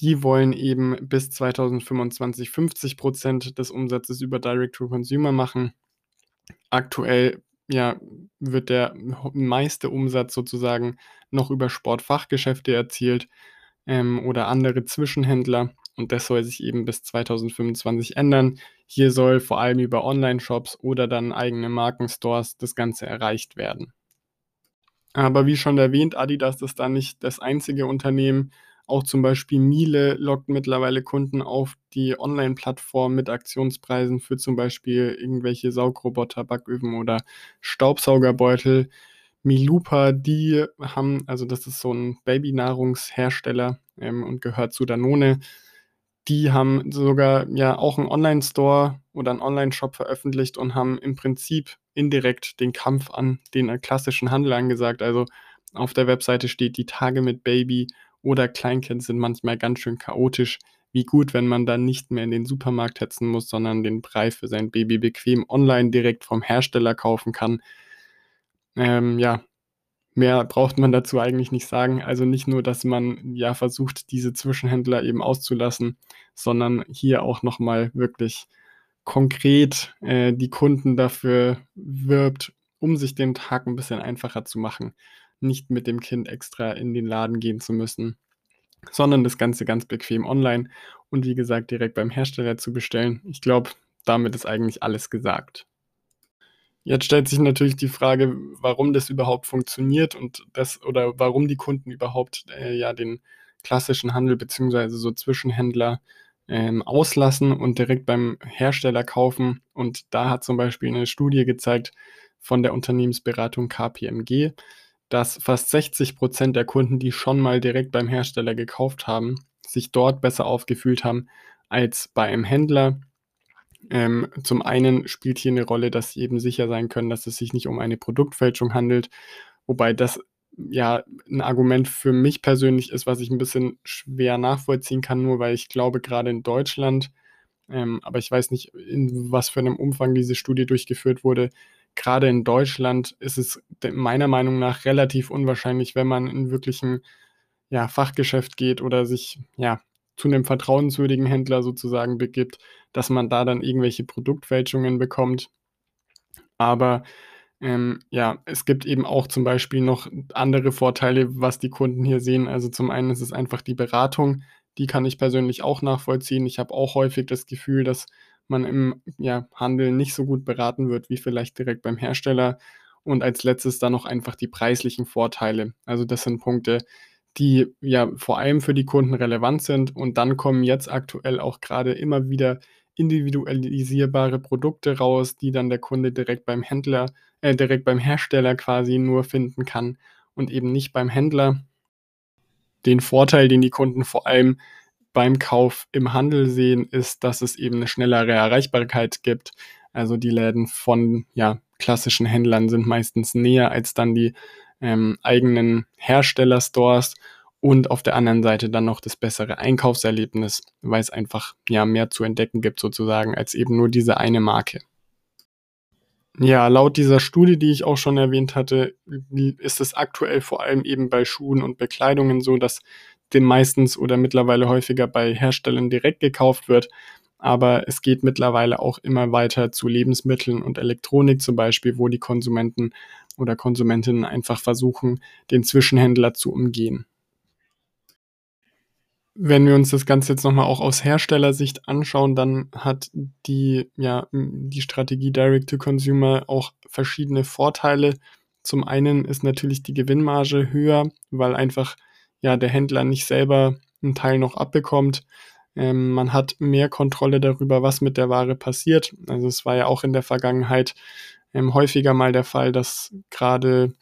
Die 0.00 0.22
wollen 0.22 0.52
eben 0.52 0.96
bis 1.00 1.30
2025 1.30 2.50
50 2.50 2.96
Prozent 2.96 3.58
des 3.58 3.70
Umsatzes 3.70 4.20
über 4.20 4.38
Direct-to-Consumer 4.38 5.32
machen. 5.32 5.72
Aktuell 6.70 7.42
ja, 7.68 8.00
wird 8.40 8.70
der 8.70 8.94
meiste 9.32 9.90
Umsatz 9.90 10.34
sozusagen 10.34 10.96
noch 11.30 11.50
über 11.50 11.68
Sportfachgeschäfte 11.68 12.74
erzielt 12.74 13.28
ähm, 13.86 14.24
oder 14.24 14.48
andere 14.48 14.84
Zwischenhändler. 14.84 15.72
Und 15.96 16.12
das 16.12 16.28
soll 16.28 16.44
sich 16.44 16.62
eben 16.62 16.84
bis 16.84 17.02
2025 17.02 18.16
ändern. 18.16 18.58
Hier 18.86 19.10
soll 19.10 19.40
vor 19.40 19.60
allem 19.60 19.80
über 19.80 20.04
Online-Shops 20.04 20.78
oder 20.80 21.08
dann 21.08 21.32
eigene 21.32 21.68
Markenstores 21.68 22.56
das 22.56 22.74
Ganze 22.74 23.06
erreicht 23.06 23.56
werden. 23.56 23.92
Aber 25.12 25.46
wie 25.46 25.56
schon 25.56 25.76
erwähnt, 25.76 26.16
Adidas 26.16 26.62
ist 26.62 26.78
da 26.78 26.88
nicht 26.88 27.24
das 27.24 27.40
einzige 27.40 27.86
Unternehmen, 27.86 28.52
auch 28.88 29.02
zum 29.02 29.22
Beispiel 29.22 29.60
Miele 29.60 30.14
lockt 30.14 30.48
mittlerweile 30.48 31.02
Kunden 31.02 31.42
auf 31.42 31.74
die 31.92 32.18
Online-Plattform 32.18 33.14
mit 33.14 33.28
Aktionspreisen 33.28 34.18
für 34.18 34.38
zum 34.38 34.56
Beispiel 34.56 35.16
irgendwelche 35.20 35.72
Saugroboter, 35.72 36.44
Backöfen 36.44 36.94
oder 36.94 37.18
Staubsaugerbeutel. 37.60 38.88
Milupa, 39.42 40.12
die 40.12 40.64
haben, 40.80 41.22
also 41.26 41.44
das 41.44 41.66
ist 41.66 41.80
so 41.80 41.92
ein 41.92 42.18
Babynahrungshersteller 42.24 43.78
ähm, 44.00 44.24
und 44.24 44.40
gehört 44.40 44.72
zu 44.72 44.86
Danone. 44.86 45.38
Die 46.26 46.50
haben 46.50 46.90
sogar 46.90 47.46
ja 47.50 47.76
auch 47.76 47.98
einen 47.98 48.08
Online-Store 48.08 49.00
oder 49.12 49.30
einen 49.30 49.40
Online-Shop 49.40 49.96
veröffentlicht 49.96 50.56
und 50.56 50.74
haben 50.74 50.98
im 50.98 51.14
Prinzip 51.14 51.76
indirekt 51.94 52.60
den 52.60 52.72
Kampf 52.72 53.10
an 53.10 53.38
den 53.54 53.80
klassischen 53.82 54.30
Handel 54.30 54.54
angesagt. 54.54 55.02
Also 55.02 55.26
auf 55.74 55.92
der 55.92 56.06
Webseite 56.06 56.48
steht 56.48 56.76
die 56.78 56.86
Tage 56.86 57.20
mit 57.20 57.44
Baby 57.44 57.88
oder 58.22 58.48
Kleinkind 58.48 59.02
sind 59.02 59.18
manchmal 59.18 59.56
ganz 59.56 59.80
schön 59.80 59.98
chaotisch. 59.98 60.58
Wie 60.92 61.04
gut, 61.04 61.34
wenn 61.34 61.46
man 61.46 61.66
dann 61.66 61.84
nicht 61.84 62.10
mehr 62.10 62.24
in 62.24 62.30
den 62.30 62.46
Supermarkt 62.46 63.00
hetzen 63.00 63.28
muss, 63.28 63.48
sondern 63.48 63.82
den 63.82 64.00
Brei 64.00 64.30
für 64.30 64.48
sein 64.48 64.70
Baby 64.70 64.98
bequem 64.98 65.44
online 65.48 65.90
direkt 65.90 66.24
vom 66.24 66.42
Hersteller 66.42 66.94
kaufen 66.94 67.32
kann. 67.32 67.62
Ähm, 68.76 69.18
ja, 69.18 69.42
mehr 70.14 70.44
braucht 70.44 70.78
man 70.78 70.92
dazu 70.92 71.20
eigentlich 71.20 71.52
nicht 71.52 71.66
sagen. 71.66 72.02
Also 72.02 72.24
nicht 72.24 72.48
nur, 72.48 72.62
dass 72.62 72.84
man 72.84 73.34
ja 73.34 73.54
versucht, 73.54 74.10
diese 74.12 74.32
Zwischenhändler 74.32 75.02
eben 75.02 75.22
auszulassen, 75.22 75.98
sondern 76.34 76.84
hier 76.90 77.22
auch 77.22 77.42
nochmal 77.42 77.90
wirklich 77.94 78.46
konkret 79.04 79.94
äh, 80.00 80.32
die 80.32 80.50
Kunden 80.50 80.96
dafür 80.96 81.58
wirbt, 81.74 82.52
um 82.78 82.96
sich 82.96 83.14
den 83.14 83.34
Tag 83.34 83.66
ein 83.66 83.76
bisschen 83.76 84.00
einfacher 84.00 84.44
zu 84.44 84.58
machen 84.58 84.94
nicht 85.40 85.70
mit 85.70 85.86
dem 85.86 86.00
Kind 86.00 86.28
extra 86.28 86.72
in 86.72 86.94
den 86.94 87.06
Laden 87.06 87.40
gehen 87.40 87.60
zu 87.60 87.72
müssen, 87.72 88.16
sondern 88.90 89.24
das 89.24 89.38
Ganze 89.38 89.64
ganz 89.64 89.86
bequem 89.86 90.24
online 90.24 90.70
und 91.10 91.24
wie 91.24 91.34
gesagt 91.34 91.70
direkt 91.70 91.94
beim 91.94 92.10
Hersteller 92.10 92.56
zu 92.56 92.72
bestellen. 92.72 93.22
Ich 93.24 93.40
glaube, 93.40 93.70
damit 94.04 94.34
ist 94.34 94.46
eigentlich 94.46 94.82
alles 94.82 95.10
gesagt. 95.10 95.66
Jetzt 96.84 97.04
stellt 97.04 97.28
sich 97.28 97.38
natürlich 97.38 97.76
die 97.76 97.88
Frage, 97.88 98.34
warum 98.62 98.92
das 98.92 99.10
überhaupt 99.10 99.46
funktioniert 99.46 100.14
und 100.14 100.46
das 100.54 100.82
oder 100.82 101.18
warum 101.18 101.46
die 101.46 101.56
Kunden 101.56 101.90
überhaupt 101.90 102.44
äh, 102.58 102.74
ja 102.76 102.92
den 102.94 103.20
klassischen 103.62 104.14
Handel 104.14 104.36
bzw. 104.36 104.88
so 104.88 105.10
Zwischenhändler 105.10 106.00
ähm, 106.48 106.82
auslassen 106.82 107.52
und 107.52 107.78
direkt 107.78 108.06
beim 108.06 108.38
Hersteller 108.42 109.04
kaufen. 109.04 109.60
Und 109.74 110.12
da 110.14 110.30
hat 110.30 110.44
zum 110.44 110.56
Beispiel 110.56 110.88
eine 110.88 111.06
Studie 111.06 111.44
gezeigt 111.44 111.92
von 112.38 112.62
der 112.62 112.72
Unternehmensberatung 112.72 113.68
KPMG, 113.68 114.52
dass 115.08 115.38
fast 115.42 115.70
60 115.70 116.16
Prozent 116.16 116.56
der 116.56 116.64
Kunden, 116.64 116.98
die 116.98 117.12
schon 117.12 117.40
mal 117.40 117.60
direkt 117.60 117.92
beim 117.92 118.08
Hersteller 118.08 118.54
gekauft 118.54 119.06
haben, 119.06 119.36
sich 119.66 119.92
dort 119.92 120.20
besser 120.20 120.46
aufgefühlt 120.46 121.04
haben 121.04 121.28
als 121.68 122.08
bei 122.08 122.24
einem 122.24 122.44
Händler. 122.44 123.00
Ähm, 123.90 124.28
zum 124.42 124.62
einen 124.62 125.08
spielt 125.08 125.38
hier 125.38 125.52
eine 125.52 125.64
Rolle, 125.64 125.90
dass 125.90 126.12
sie 126.12 126.20
eben 126.20 126.40
sicher 126.40 126.68
sein 126.68 126.88
können, 126.88 127.10
dass 127.10 127.26
es 127.26 127.36
sich 127.36 127.52
nicht 127.52 127.68
um 127.68 127.78
eine 127.78 127.96
Produktfälschung 127.96 128.74
handelt, 128.74 129.08
wobei 129.66 129.92
das 129.92 130.20
ja 130.56 131.04
ein 131.30 131.40
Argument 131.40 131.86
für 131.86 132.12
mich 132.12 132.42
persönlich 132.42 132.90
ist, 132.90 133.06
was 133.06 133.20
ich 133.20 133.30
ein 133.30 133.38
bisschen 133.38 133.78
schwer 133.84 134.38
nachvollziehen 134.38 135.00
kann, 135.00 135.22
nur 135.22 135.38
weil 135.38 135.54
ich 135.54 135.68
glaube, 135.68 136.00
gerade 136.00 136.30
in 136.30 136.42
Deutschland, 136.42 137.12
ähm, 137.68 138.00
aber 138.02 138.18
ich 138.18 138.30
weiß 138.30 138.50
nicht, 138.50 138.74
in 138.74 139.30
was 139.30 139.48
für 139.48 139.60
einem 139.60 139.76
Umfang 139.76 140.14
diese 140.14 140.34
Studie 140.34 140.66
durchgeführt 140.66 141.22
wurde, 141.22 141.50
gerade 141.98 142.28
in 142.28 142.44
Deutschland 142.44 143.16
ist 143.18 143.38
es 143.38 143.60
meiner 143.92 144.28
Meinung 144.28 144.58
nach 144.58 144.84
relativ 144.84 145.30
unwahrscheinlich, 145.30 145.94
wenn 145.94 146.06
man 146.06 146.28
in 146.28 146.50
wirklichen 146.50 147.00
ja, 147.70 147.88
Fachgeschäft 147.88 148.56
geht 148.56 148.80
oder 148.80 149.04
sich 149.04 149.40
ja 149.56 149.80
zu 150.16 150.28
einem 150.28 150.44
vertrauenswürdigen 150.44 151.26
Händler 151.26 151.62
sozusagen 151.62 152.16
begibt, 152.16 152.58
dass 152.92 153.10
man 153.10 153.28
da 153.28 153.44
dann 153.44 153.62
irgendwelche 153.62 154.04
Produktfälschungen 154.04 154.98
bekommt. 154.98 155.50
Aber 156.56 157.02
ähm, 157.60 158.00
ja, 158.10 158.38
es 158.44 158.64
gibt 158.64 158.86
eben 158.86 159.04
auch 159.04 159.26
zum 159.26 159.44
Beispiel 159.44 159.80
noch 159.80 160.08
andere 160.34 160.70
Vorteile, 160.72 161.26
was 161.40 161.58
die 161.58 161.70
Kunden 161.70 162.04
hier 162.04 162.20
sehen. 162.20 162.46
Also 162.46 162.68
zum 162.68 162.90
einen 162.90 163.10
ist 163.10 163.20
es 163.20 163.32
einfach 163.32 163.60
die 163.62 163.74
Beratung, 163.74 164.42
die 164.78 164.86
kann 164.86 165.04
ich 165.04 165.18
persönlich 165.18 165.62
auch 165.62 165.82
nachvollziehen. 165.82 166.46
Ich 166.46 166.60
habe 166.60 166.72
auch 166.74 166.94
häufig 166.94 167.26
das 167.26 167.46
Gefühl, 167.46 167.82
dass 167.82 168.06
man 168.48 168.64
im 168.64 169.02
ja, 169.18 169.48
Handel 169.54 169.92
nicht 169.92 170.14
so 170.14 170.24
gut 170.24 170.44
beraten 170.44 170.88
wird 170.88 171.10
wie 171.10 171.16
vielleicht 171.16 171.58
direkt 171.58 171.82
beim 171.82 171.96
Hersteller. 171.96 172.58
Und 173.04 173.22
als 173.22 173.42
letztes 173.42 173.78
dann 173.78 173.92
noch 173.92 174.04
einfach 174.04 174.34
die 174.34 174.48
preislichen 174.48 175.06
Vorteile. 175.06 175.72
Also 175.86 176.04
das 176.04 176.22
sind 176.22 176.40
Punkte, 176.40 176.78
die 177.36 177.74
ja 177.80 178.10
vor 178.16 178.38
allem 178.38 178.60
für 178.60 178.74
die 178.74 178.84
Kunden 178.84 179.14
relevant 179.14 179.62
sind. 179.62 179.94
Und 179.94 180.18
dann 180.18 180.36
kommen 180.36 180.62
jetzt 180.62 180.90
aktuell 180.90 181.40
auch 181.40 181.60
gerade 181.60 181.92
immer 181.92 182.28
wieder 182.28 182.60
individualisierbare 182.96 184.40
Produkte 184.40 184.98
raus, 184.98 185.36
die 185.36 185.52
dann 185.52 185.70
der 185.70 185.78
Kunde 185.78 186.12
direkt 186.12 186.44
beim 186.44 186.62
Händler, 186.62 187.06
äh, 187.40 187.54
direkt 187.54 187.84
beim 187.84 187.98
Hersteller 187.98 188.56
quasi 188.56 188.98
nur 188.98 189.24
finden 189.24 189.64
kann 189.64 189.98
und 190.34 190.50
eben 190.50 190.72
nicht 190.72 190.92
beim 190.92 191.08
Händler. 191.08 191.60
Den 192.86 193.00
Vorteil, 193.00 193.48
den 193.48 193.60
die 193.60 193.70
Kunden 193.70 194.04
vor 194.04 194.26
allem 194.26 194.58
beim 195.18 195.40
Kauf 195.40 195.88
im 195.90 196.12
Handel 196.12 196.48
sehen, 196.48 196.86
ist, 196.92 197.24
dass 197.24 197.42
es 197.42 197.56
eben 197.56 197.78
eine 197.78 197.88
schnellere 197.88 198.30
Erreichbarkeit 198.30 199.24
gibt. 199.24 199.50
Also 199.92 200.16
die 200.16 200.30
Läden 200.30 200.68
von 200.68 201.26
ja, 201.34 201.58
klassischen 201.80 202.24
Händlern 202.24 202.68
sind 202.68 202.86
meistens 202.86 203.34
näher 203.34 203.72
als 203.72 203.94
dann 203.94 204.14
die 204.14 204.34
ähm, 204.80 205.18
eigenen 205.24 205.86
Herstellerstores 205.96 207.16
und 207.58 207.90
auf 207.90 208.04
der 208.04 208.14
anderen 208.14 208.44
Seite 208.44 208.70
dann 208.70 208.84
noch 208.84 209.00
das 209.00 209.16
bessere 209.16 209.58
Einkaufserlebnis, 209.58 210.62
weil 210.82 211.00
es 211.00 211.10
einfach 211.10 211.56
ja 211.68 211.84
mehr 211.84 212.10
zu 212.10 212.22
entdecken 212.22 212.60
gibt 212.60 212.78
sozusagen 212.78 213.34
als 213.34 213.54
eben 213.54 213.76
nur 213.76 213.88
diese 213.88 214.18
eine 214.18 214.38
Marke. 214.38 214.82
Ja, 216.38 216.68
laut 216.68 216.96
dieser 216.96 217.18
Studie, 217.18 217.58
die 217.58 217.72
ich 217.72 217.82
auch 217.82 217.96
schon 217.96 218.18
erwähnt 218.18 218.54
hatte, 218.54 218.94
ist 219.58 219.80
es 219.80 219.94
aktuell 219.94 220.42
vor 220.42 220.62
allem 220.62 220.84
eben 220.84 221.10
bei 221.10 221.24
Schuhen 221.24 221.60
und 221.60 221.76
Bekleidungen 221.76 222.40
so, 222.40 222.56
dass 222.56 222.82
den 223.32 223.44
meistens 223.44 223.98
oder 223.98 224.16
mittlerweile 224.16 224.68
häufiger 224.68 225.06
bei 225.06 225.34
Herstellern 225.34 225.90
direkt 225.90 226.20
gekauft 226.20 226.68
wird. 226.68 226.88
Aber 227.38 227.86
es 227.86 228.02
geht 228.02 228.24
mittlerweile 228.24 228.80
auch 228.80 228.98
immer 228.98 229.30
weiter 229.30 229.70
zu 229.70 229.86
Lebensmitteln 229.86 230.60
und 230.60 230.78
Elektronik 230.78 231.40
zum 231.40 231.54
Beispiel, 231.54 231.96
wo 231.98 232.08
die 232.08 232.18
Konsumenten 232.18 232.90
oder 233.36 233.54
Konsumentinnen 233.54 234.24
einfach 234.24 234.60
versuchen, 234.60 235.22
den 235.50 235.62
Zwischenhändler 235.62 236.34
zu 236.34 236.52
umgehen. 236.52 237.06
Wenn 239.40 239.66
wir 239.66 239.76
uns 239.76 239.90
das 239.90 240.04
Ganze 240.04 240.32
jetzt 240.32 240.42
nochmal 240.42 240.64
auch 240.64 240.80
aus 240.80 241.04
Herstellersicht 241.04 241.88
anschauen, 241.88 242.34
dann 242.34 242.70
hat 242.74 243.08
die, 243.46 243.88
ja, 243.96 244.26
die 244.32 244.80
Strategie 244.80 245.30
Direct 245.30 245.70
to 245.70 245.78
Consumer 245.78 246.42
auch 246.48 246.72
verschiedene 246.88 247.44
Vorteile. 247.44 248.18
Zum 248.64 248.82
einen 248.82 249.24
ist 249.24 249.44
natürlich 249.44 249.84
die 249.84 249.94
Gewinnmarge 249.94 250.72
höher, 250.72 251.08
weil 251.30 251.54
einfach 251.54 251.96
ja 252.40 252.56
der 252.56 252.68
Händler 252.68 253.04
nicht 253.04 253.26
selber 253.26 253.76
einen 254.02 254.14
Teil 254.14 254.38
noch 254.38 254.56
abbekommt. 254.56 255.24
Ähm, 255.76 256.10
man 256.10 256.32
hat 256.32 256.56
mehr 256.58 256.88
Kontrolle 256.88 257.40
darüber, 257.40 257.82
was 257.82 258.00
mit 258.00 258.16
der 258.16 258.28
Ware 258.28 258.54
passiert. 258.54 259.14
Also 259.28 259.46
es 259.46 259.64
war 259.64 259.76
ja 259.76 259.86
auch 259.86 260.04
in 260.04 260.12
der 260.12 260.22
Vergangenheit 260.22 260.94
ähm, 261.54 261.74
häufiger 261.74 262.14
mal 262.14 262.32
der 262.32 262.44
Fall, 262.44 262.72
dass 262.72 263.14
gerade 263.30 263.92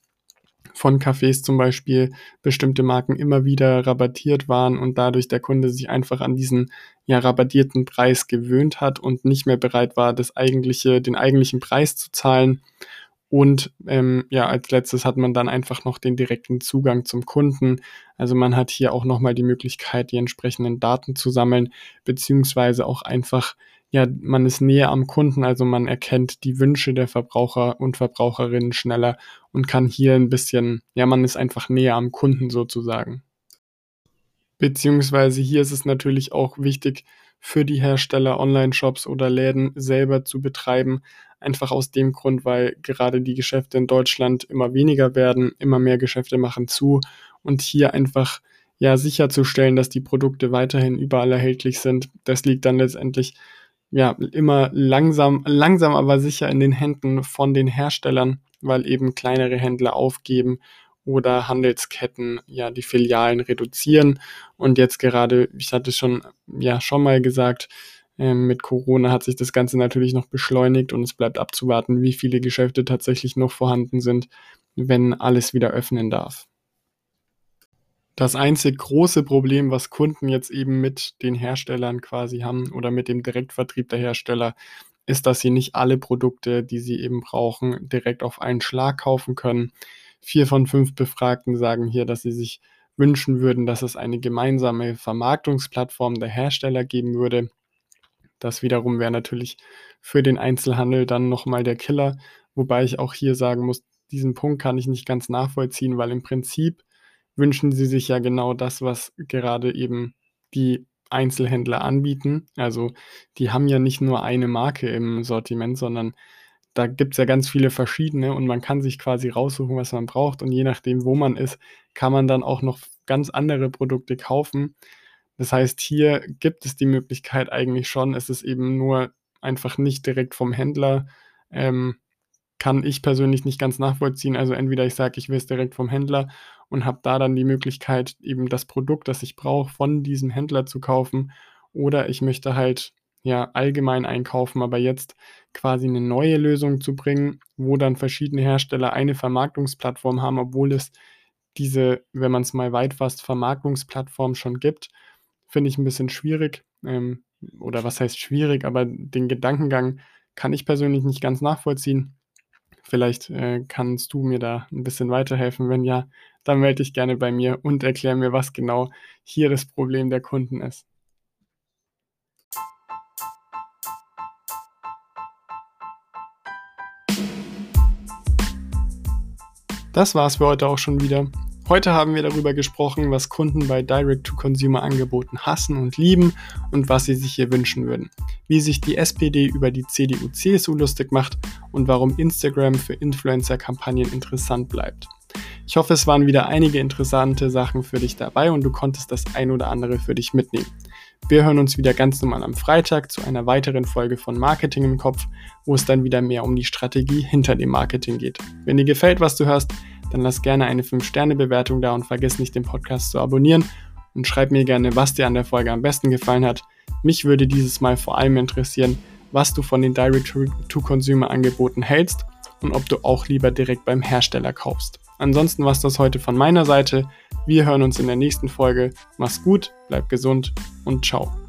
von 0.75 0.99
Cafés 0.99 1.43
zum 1.43 1.57
Beispiel 1.57 2.13
bestimmte 2.43 2.83
Marken 2.83 3.17
immer 3.17 3.45
wieder 3.45 3.87
rabattiert 3.87 4.49
waren 4.49 4.79
und 4.79 4.99
dadurch 4.99 5.29
der 5.29 5.41
Kunde 5.41 5.71
sich 5.71 5.89
einfach 5.89 6.21
an 6.21 6.35
diesen 6.35 6.71
ja 7.07 7.19
rabattierten 7.19 7.85
Preis 7.85 8.27
gewöhnt 8.27 8.81
hat 8.81 8.99
und 8.99 9.25
nicht 9.25 9.47
mehr 9.47 9.57
bereit 9.57 9.97
war, 9.97 10.13
das 10.13 10.37
eigentliche, 10.37 11.01
den 11.01 11.17
eigentlichen 11.17 11.61
Preis 11.61 11.97
zu 11.97 12.11
zahlen. 12.13 12.63
Und 13.29 13.73
ähm, 13.89 14.25
ja, 14.31 14.47
als 14.47 14.71
letztes 14.71 15.05
hat 15.05 15.17
man 15.17 15.35
dann 15.35 15.49
einfach 15.49 15.85
noch 15.85 15.99
den 15.99 16.17
direkten 16.17 16.61
Zugang 16.61 17.05
zum 17.05 17.27
Kunden. 17.27 17.81
Also 18.17 18.35
man 18.35 18.55
hat 18.55 18.71
hier 18.71 18.93
auch 18.93 19.05
nochmal 19.05 19.35
die 19.35 19.43
Möglichkeit, 19.43 20.13
die 20.13 20.17
entsprechenden 20.17 20.79
Daten 20.79 21.17
zu 21.17 21.31
sammeln, 21.31 21.73
beziehungsweise 22.05 22.87
auch 22.87 23.03
einfach 23.03 23.57
ja, 23.91 24.07
man 24.21 24.47
ist 24.47 24.61
näher 24.61 24.91
am 24.91 25.07
Kunden, 25.07 25.45
also 25.45 25.65
man 25.65 25.87
erkennt 25.87 26.45
die 26.45 26.59
Wünsche 26.59 26.93
der 26.93 27.09
Verbraucher 27.09 27.81
und 27.81 27.97
Verbraucherinnen 27.97 28.73
schneller 28.73 29.17
und 29.53 29.69
kann 29.69 29.87
hier 29.87 30.15
ein 30.15 30.29
bisschen, 30.29 30.83
ja, 30.95 31.07
man 31.07 31.25
ist 31.25 31.37
einfach 31.37 31.69
näher 31.69 31.95
am 31.95 32.11
Kunden 32.11 32.51
sozusagen. 32.51 33.23
Beziehungsweise 34.59 35.41
hier 35.41 35.61
ist 35.61 35.71
es 35.71 35.85
natürlich 35.85 36.33
auch 36.33 36.59
wichtig 36.59 37.05
für 37.47 37.65
die 37.65 37.81
Hersteller, 37.81 38.41
Online-Shops 38.41 39.07
oder 39.07 39.31
Läden 39.31 39.71
selber 39.77 40.25
zu 40.25 40.43
betreiben. 40.43 41.03
Einfach 41.39 41.71
aus 41.71 41.93
dem 41.93 42.11
Grund, 42.11 42.45
weil 42.45 42.77
gerade 42.83 43.21
die 43.21 43.35
Geschäfte 43.35 43.79
in 43.79 43.87
Deutschland 43.87 44.43
immer 44.43 44.75
weniger 44.75 45.15
werden, 45.15 45.53
immer 45.61 45.79
mehr 45.79 45.97
Geschäfte 45.97 46.39
machen 46.39 46.67
zu 46.67 47.01
und 47.45 47.63
hier 47.63 47.95
einfach 47.95 48.41
ja 48.79 48.97
sicherzustellen, 48.97 49.77
dass 49.77 49.89
die 49.89 50.01
Produkte 50.01 50.51
weiterhin 50.51 50.99
überall 50.99 51.31
erhältlich 51.31 51.79
sind. 51.79 52.11
Das 52.25 52.45
liegt 52.45 52.65
dann 52.65 52.79
letztendlich 52.79 53.35
ja, 53.93 54.17
immer 54.33 54.71
langsam, 54.73 55.45
langsam 55.47 55.95
aber 55.95 56.19
sicher 56.19 56.49
in 56.49 56.59
den 56.59 56.73
Händen 56.73 57.23
von 57.23 57.55
den 57.55 57.69
Herstellern, 57.69 58.41
weil 58.61 58.89
eben 58.89 59.15
kleinere 59.15 59.57
Händler 59.57 59.95
aufgeben 59.95 60.59
oder 61.07 61.49
Handelsketten 61.49 62.41
ja 62.47 62.71
die 62.71 62.83
Filialen 62.83 63.41
reduzieren. 63.41 64.21
Und 64.59 64.77
jetzt 64.77 64.99
gerade, 64.99 65.49
ich 65.57 65.73
hatte 65.73 65.93
schon 65.93 66.23
ja 66.47 66.81
schon 66.83 67.03
mal 67.03 67.23
gesagt, 67.23 67.69
äh, 68.19 68.35
mit 68.35 68.63
Corona 68.63 69.11
hat 69.11 69.23
sich 69.23 69.37
das 69.37 69.53
Ganze 69.53 69.79
natürlich 69.79 70.13
noch 70.13 70.27
beschleunigt 70.27 70.93
und 70.93 71.03
es 71.03 71.15
bleibt 71.15 71.39
abzuwarten, 71.39 72.03
wie 72.03 72.13
viele 72.13 72.41
Geschäfte 72.41 72.85
tatsächlich 72.85 73.37
noch 73.37 73.53
vorhanden 73.53 74.01
sind, 74.01 74.29
wenn 74.75 75.15
alles 75.15 75.55
wieder 75.55 75.71
öffnen 75.71 76.11
darf. 76.11 76.47
Das 78.17 78.35
einzig 78.35 78.79
große 78.79 79.23
Problem, 79.23 79.71
was 79.71 79.91
Kunden 79.91 80.29
jetzt 80.29 80.51
eben 80.51 80.81
mit 80.81 81.23
den 81.23 81.35
Herstellern 81.35 82.01
quasi 82.01 82.41
haben 82.41 82.73
oder 82.73 82.91
mit 82.91 83.09
dem 83.09 83.23
Direktvertrieb 83.23 83.91
der 83.91 83.99
Hersteller, 83.99 84.55
ist, 85.05 85.27
dass 85.27 85.41
sie 85.41 85.51
nicht 85.51 85.75
alle 85.75 85.99
Produkte, 85.99 86.65
die 86.65 86.79
sie 86.79 86.99
eben 87.01 87.21
brauchen, 87.21 87.77
direkt 87.89 88.23
auf 88.23 88.41
einen 88.41 88.61
Schlag 88.61 88.99
kaufen 88.99 89.35
können. 89.35 89.73
Vier 90.29 90.49
von 90.49 90.67
fünf 90.67 90.97
Befragten 90.97 91.57
sagen 91.57 91.87
hier, 91.87 92.05
dass 92.05 92.23
sie 92.23 92.33
sich 92.33 92.61
wünschen 92.97 93.39
würden, 93.39 93.65
dass 93.65 93.83
es 93.83 93.95
eine 93.95 94.19
gemeinsame 94.19 94.97
Vermarktungsplattform 94.97 96.17
der 96.17 96.29
Hersteller 96.29 96.85
geben 96.85 97.15
würde. 97.15 97.49
Das 98.41 98.61
wiederum 98.61 98.99
wäre 98.99 99.13
natürlich 99.13 99.57
für 100.01 100.25
den 100.25 100.37
Einzelhandel 100.37 101.07
dann 101.07 101.29
nochmal 101.29 101.63
der 101.63 101.77
Killer, 101.77 102.17
wobei 102.57 102.83
ich 102.83 102.99
auch 102.99 103.15
hier 103.15 103.37
sagen 103.37 103.65
muss, 103.65 103.85
diesen 104.11 104.35
Punkt 104.35 104.61
kann 104.61 104.79
ich 104.79 104.89
nicht 104.89 105.07
ganz 105.07 105.29
nachvollziehen, 105.29 105.97
weil 105.97 106.11
im 106.11 106.25
Prinzip 106.25 106.83
wünschen 107.37 107.71
sie 107.71 107.87
sich 107.87 108.09
ja 108.09 108.19
genau 108.19 108.53
das, 108.53 108.83
was 108.83 109.13
gerade 109.17 109.77
eben 109.77 110.17
die 110.55 110.89
Einzelhändler 111.09 111.83
anbieten. 111.83 112.47
Also 112.57 112.91
die 113.39 113.53
haben 113.53 113.69
ja 113.69 113.79
nicht 113.79 114.01
nur 114.01 114.25
eine 114.25 114.49
Marke 114.49 114.89
im 114.89 115.23
Sortiment, 115.23 115.79
sondern 115.79 116.17
da 116.77 116.87
gibt 116.87 117.15
es 117.15 117.19
ja 117.19 117.25
ganz 117.25 117.49
viele 117.49 117.71
verschiedene 117.71 118.35
und 118.35 118.47
man 118.47 118.61
kann 118.61 118.83
sich 118.83 118.99
quasi 118.99 119.31
raussuchen, 119.31 119.77
was 119.77 119.93
man 119.93 120.07
braucht. 120.07 120.43
Und 120.43 120.53
je 120.53 120.65
nachdem, 120.65 121.05
wo 121.05 121.15
man 121.15 121.37
ist, 121.37 121.59
kann 121.95 122.13
man 122.13 122.29
dann 122.29 122.43
auch 122.43 122.63
noch 122.63 122.81
ganz 123.07 123.31
andere 123.31 123.71
Produkte 123.71 124.17
kaufen. 124.17 124.77
Das 125.39 125.53
heißt, 125.53 125.81
hier 125.81 126.21
gibt 126.41 126.67
es 126.67 126.77
die 126.77 126.87
Möglichkeit 126.87 127.53
eigentlich 127.53 127.89
schon. 127.89 128.15
Es 128.15 128.29
ist 128.29 128.43
eben 128.43 128.77
nur 128.77 129.13
einfach 129.41 129.79
nicht 129.79 130.07
direkt 130.07 130.35
vom 130.35 130.53
Händler 130.53 131.07
ähm, 131.51 131.97
kann 132.59 132.85
ich 132.85 133.03
persönlich 133.03 133.45
nicht 133.45 133.59
ganz 133.59 133.79
nachvollziehen. 133.79 134.37
Also 134.37 134.55
entweder 134.55 134.85
ich 134.87 134.95
sage, 134.95 135.19
ich 135.19 135.29
will 135.29 135.37
es 135.37 135.47
direkt 135.47 135.75
vom 135.75 135.89
Händler 135.89 136.29
und 136.69 136.85
habe 136.85 137.01
da 137.03 137.19
dann 137.19 137.37
die 137.37 137.45
Möglichkeit, 137.45 138.17
eben 138.21 138.49
das 138.49 138.65
Produkt, 138.65 139.09
das 139.09 139.23
ich 139.23 139.37
brauche, 139.37 139.73
von 139.73 140.03
diesem 140.03 140.31
Händler 140.31 140.67
zu 140.67 140.81
kaufen. 140.81 141.33
Oder 141.73 142.09
ich 142.09 142.23
möchte 142.23 142.57
halt 142.57 142.93
ja 143.27 143.51
allgemein 143.53 144.07
einkaufen, 144.07 144.63
aber 144.63 144.79
jetzt 144.79 145.17
quasi 145.53 145.87
eine 145.87 146.01
neue 146.01 146.37
Lösung 146.37 146.81
zu 146.81 146.97
bringen, 146.97 147.41
wo 147.57 147.77
dann 147.77 147.97
verschiedene 147.97 148.43
Hersteller 148.43 148.93
eine 148.93 149.15
Vermarktungsplattform 149.15 150.23
haben, 150.23 150.39
obwohl 150.39 150.73
es 150.73 150.93
diese, 151.57 152.05
wenn 152.13 152.33
man 152.33 152.43
es 152.43 152.53
mal 152.53 152.73
weit 152.73 152.95
fasst, 152.95 153.23
Vermarktungsplattform 153.23 154.35
schon 154.35 154.61
gibt, 154.61 154.89
finde 155.49 155.69
ich 155.69 155.79
ein 155.79 155.85
bisschen 155.85 156.09
schwierig. 156.09 156.65
Ähm, 156.85 157.25
oder 157.61 157.85
was 157.85 158.01
heißt 158.01 158.19
schwierig, 158.19 158.65
aber 158.65 158.85
den 158.87 159.29
Gedankengang 159.29 160.01
kann 160.35 160.53
ich 160.53 160.67
persönlich 160.67 161.05
nicht 161.05 161.21
ganz 161.21 161.41
nachvollziehen. 161.41 162.17
Vielleicht 162.83 163.31
äh, 163.31 163.65
kannst 163.67 164.13
du 164.13 164.23
mir 164.23 164.39
da 164.39 164.67
ein 164.71 164.85
bisschen 164.85 165.11
weiterhelfen. 165.11 165.69
Wenn 165.69 165.85
ja, 165.85 166.09
dann 166.45 166.61
melde 166.61 166.83
dich 166.83 166.93
gerne 166.93 167.17
bei 167.17 167.33
mir 167.33 167.59
und 167.63 167.83
erklär 167.83 168.15
mir, 168.17 168.33
was 168.33 168.53
genau 168.53 168.91
hier 169.25 169.51
das 169.51 169.67
Problem 169.67 170.11
der 170.11 170.21
Kunden 170.21 170.61
ist. 170.61 170.87
Das 179.97 180.15
war's 180.15 180.37
für 180.37 180.45
heute 180.45 180.69
auch 180.69 180.77
schon 180.77 181.01
wieder. 181.01 181.27
Heute 181.71 181.95
haben 181.95 182.15
wir 182.15 182.23
darüber 182.23 182.53
gesprochen, 182.53 183.11
was 183.11 183.31
Kunden 183.31 183.67
bei 183.67 183.81
Direct-to-Consumer-Angeboten 183.81 185.39
hassen 185.39 185.79
und 185.79 185.97
lieben 185.97 186.35
und 186.71 186.91
was 186.91 187.07
sie 187.07 187.15
sich 187.15 187.33
hier 187.33 187.51
wünschen 187.51 187.87
würden, 187.87 188.11
wie 188.47 188.61
sich 188.61 188.83
die 188.83 188.99
SPD 188.99 189.47
über 189.47 189.71
die 189.71 189.87
CDU-CSU 189.87 190.75
lustig 190.75 191.13
macht 191.13 191.39
und 191.73 191.89
warum 191.89 192.15
Instagram 192.19 192.75
für 192.75 192.93
Influencer-Kampagnen 192.93 194.13
interessant 194.13 194.69
bleibt. 194.69 195.09
Ich 195.67 195.79
hoffe, 195.79 195.95
es 195.95 196.07
waren 196.07 196.27
wieder 196.27 196.47
einige 196.47 196.79
interessante 196.79 197.49
Sachen 197.49 197.83
für 197.83 197.99
dich 197.99 198.17
dabei 198.17 198.53
und 198.53 198.65
du 198.65 198.71
konntest 198.71 199.11
das 199.13 199.25
ein 199.35 199.51
oder 199.51 199.69
andere 199.69 199.99
für 199.99 200.15
dich 200.15 200.35
mitnehmen. 200.35 200.67
Wir 201.29 201.45
hören 201.45 201.59
uns 201.59 201.77
wieder 201.77 201.93
ganz 201.93 202.23
normal 202.23 202.45
am 202.45 202.55
Freitag 202.55 203.11
zu 203.11 203.25
einer 203.25 203.47
weiteren 203.47 203.85
Folge 203.85 204.17
von 204.17 204.39
Marketing 204.39 204.85
im 204.85 204.97
Kopf, 204.97 205.27
wo 205.65 205.75
es 205.75 205.85
dann 205.85 206.05
wieder 206.05 206.23
mehr 206.23 206.45
um 206.45 206.55
die 206.55 206.65
Strategie 206.65 207.21
hinter 207.21 207.57
dem 207.57 207.71
Marketing 207.71 208.19
geht. 208.19 208.39
Wenn 208.65 208.77
dir 208.77 208.85
gefällt, 208.85 209.19
was 209.19 209.37
du 209.37 209.45
hörst, 209.45 209.73
dann 210.13 210.21
lass 210.21 210.43
gerne 210.43 210.67
eine 210.67 210.83
5-Sterne-Bewertung 210.83 211.83
da 211.83 211.93
und 211.93 212.05
vergiss 212.07 212.39
nicht, 212.39 212.55
den 212.55 212.63
Podcast 212.63 213.11
zu 213.11 213.19
abonnieren 213.19 213.65
und 214.15 214.27
schreib 214.27 214.53
mir 214.53 214.65
gerne, 214.65 214.95
was 214.95 215.15
dir 215.15 215.27
an 215.27 215.35
der 215.35 215.45
Folge 215.45 215.73
am 215.73 215.83
besten 215.83 216.11
gefallen 216.11 216.45
hat. 216.45 216.63
Mich 217.03 217.25
würde 217.25 217.47
dieses 217.47 217.81
Mal 217.81 217.97
vor 217.97 218.19
allem 218.19 218.37
interessieren, 218.37 218.97
was 219.33 219.53
du 219.53 219.63
von 219.63 219.83
den 219.83 219.95
Direct-to-Consumer-Angeboten 219.95 221.83
hältst 221.83 222.25
und 222.63 222.73
ob 222.73 222.89
du 222.89 222.99
auch 223.03 223.27
lieber 223.27 223.51
direkt 223.51 223.85
beim 223.85 224.01
Hersteller 224.01 224.53
kaufst. 224.53 225.01
Ansonsten 225.19 225.65
war 225.65 225.73
es 225.73 225.81
das 225.81 225.99
heute 225.99 226.19
von 226.19 226.37
meiner 226.37 226.65
Seite. 226.65 227.09
Wir 227.47 227.65
hören 227.65 227.83
uns 227.83 228.01
in 228.01 228.09
der 228.09 228.17
nächsten 228.17 228.49
Folge. 228.49 228.91
Mach's 229.19 229.43
gut, 229.43 229.73
bleib 229.89 230.09
gesund 230.09 230.53
und 230.85 231.05
ciao. 231.05 231.46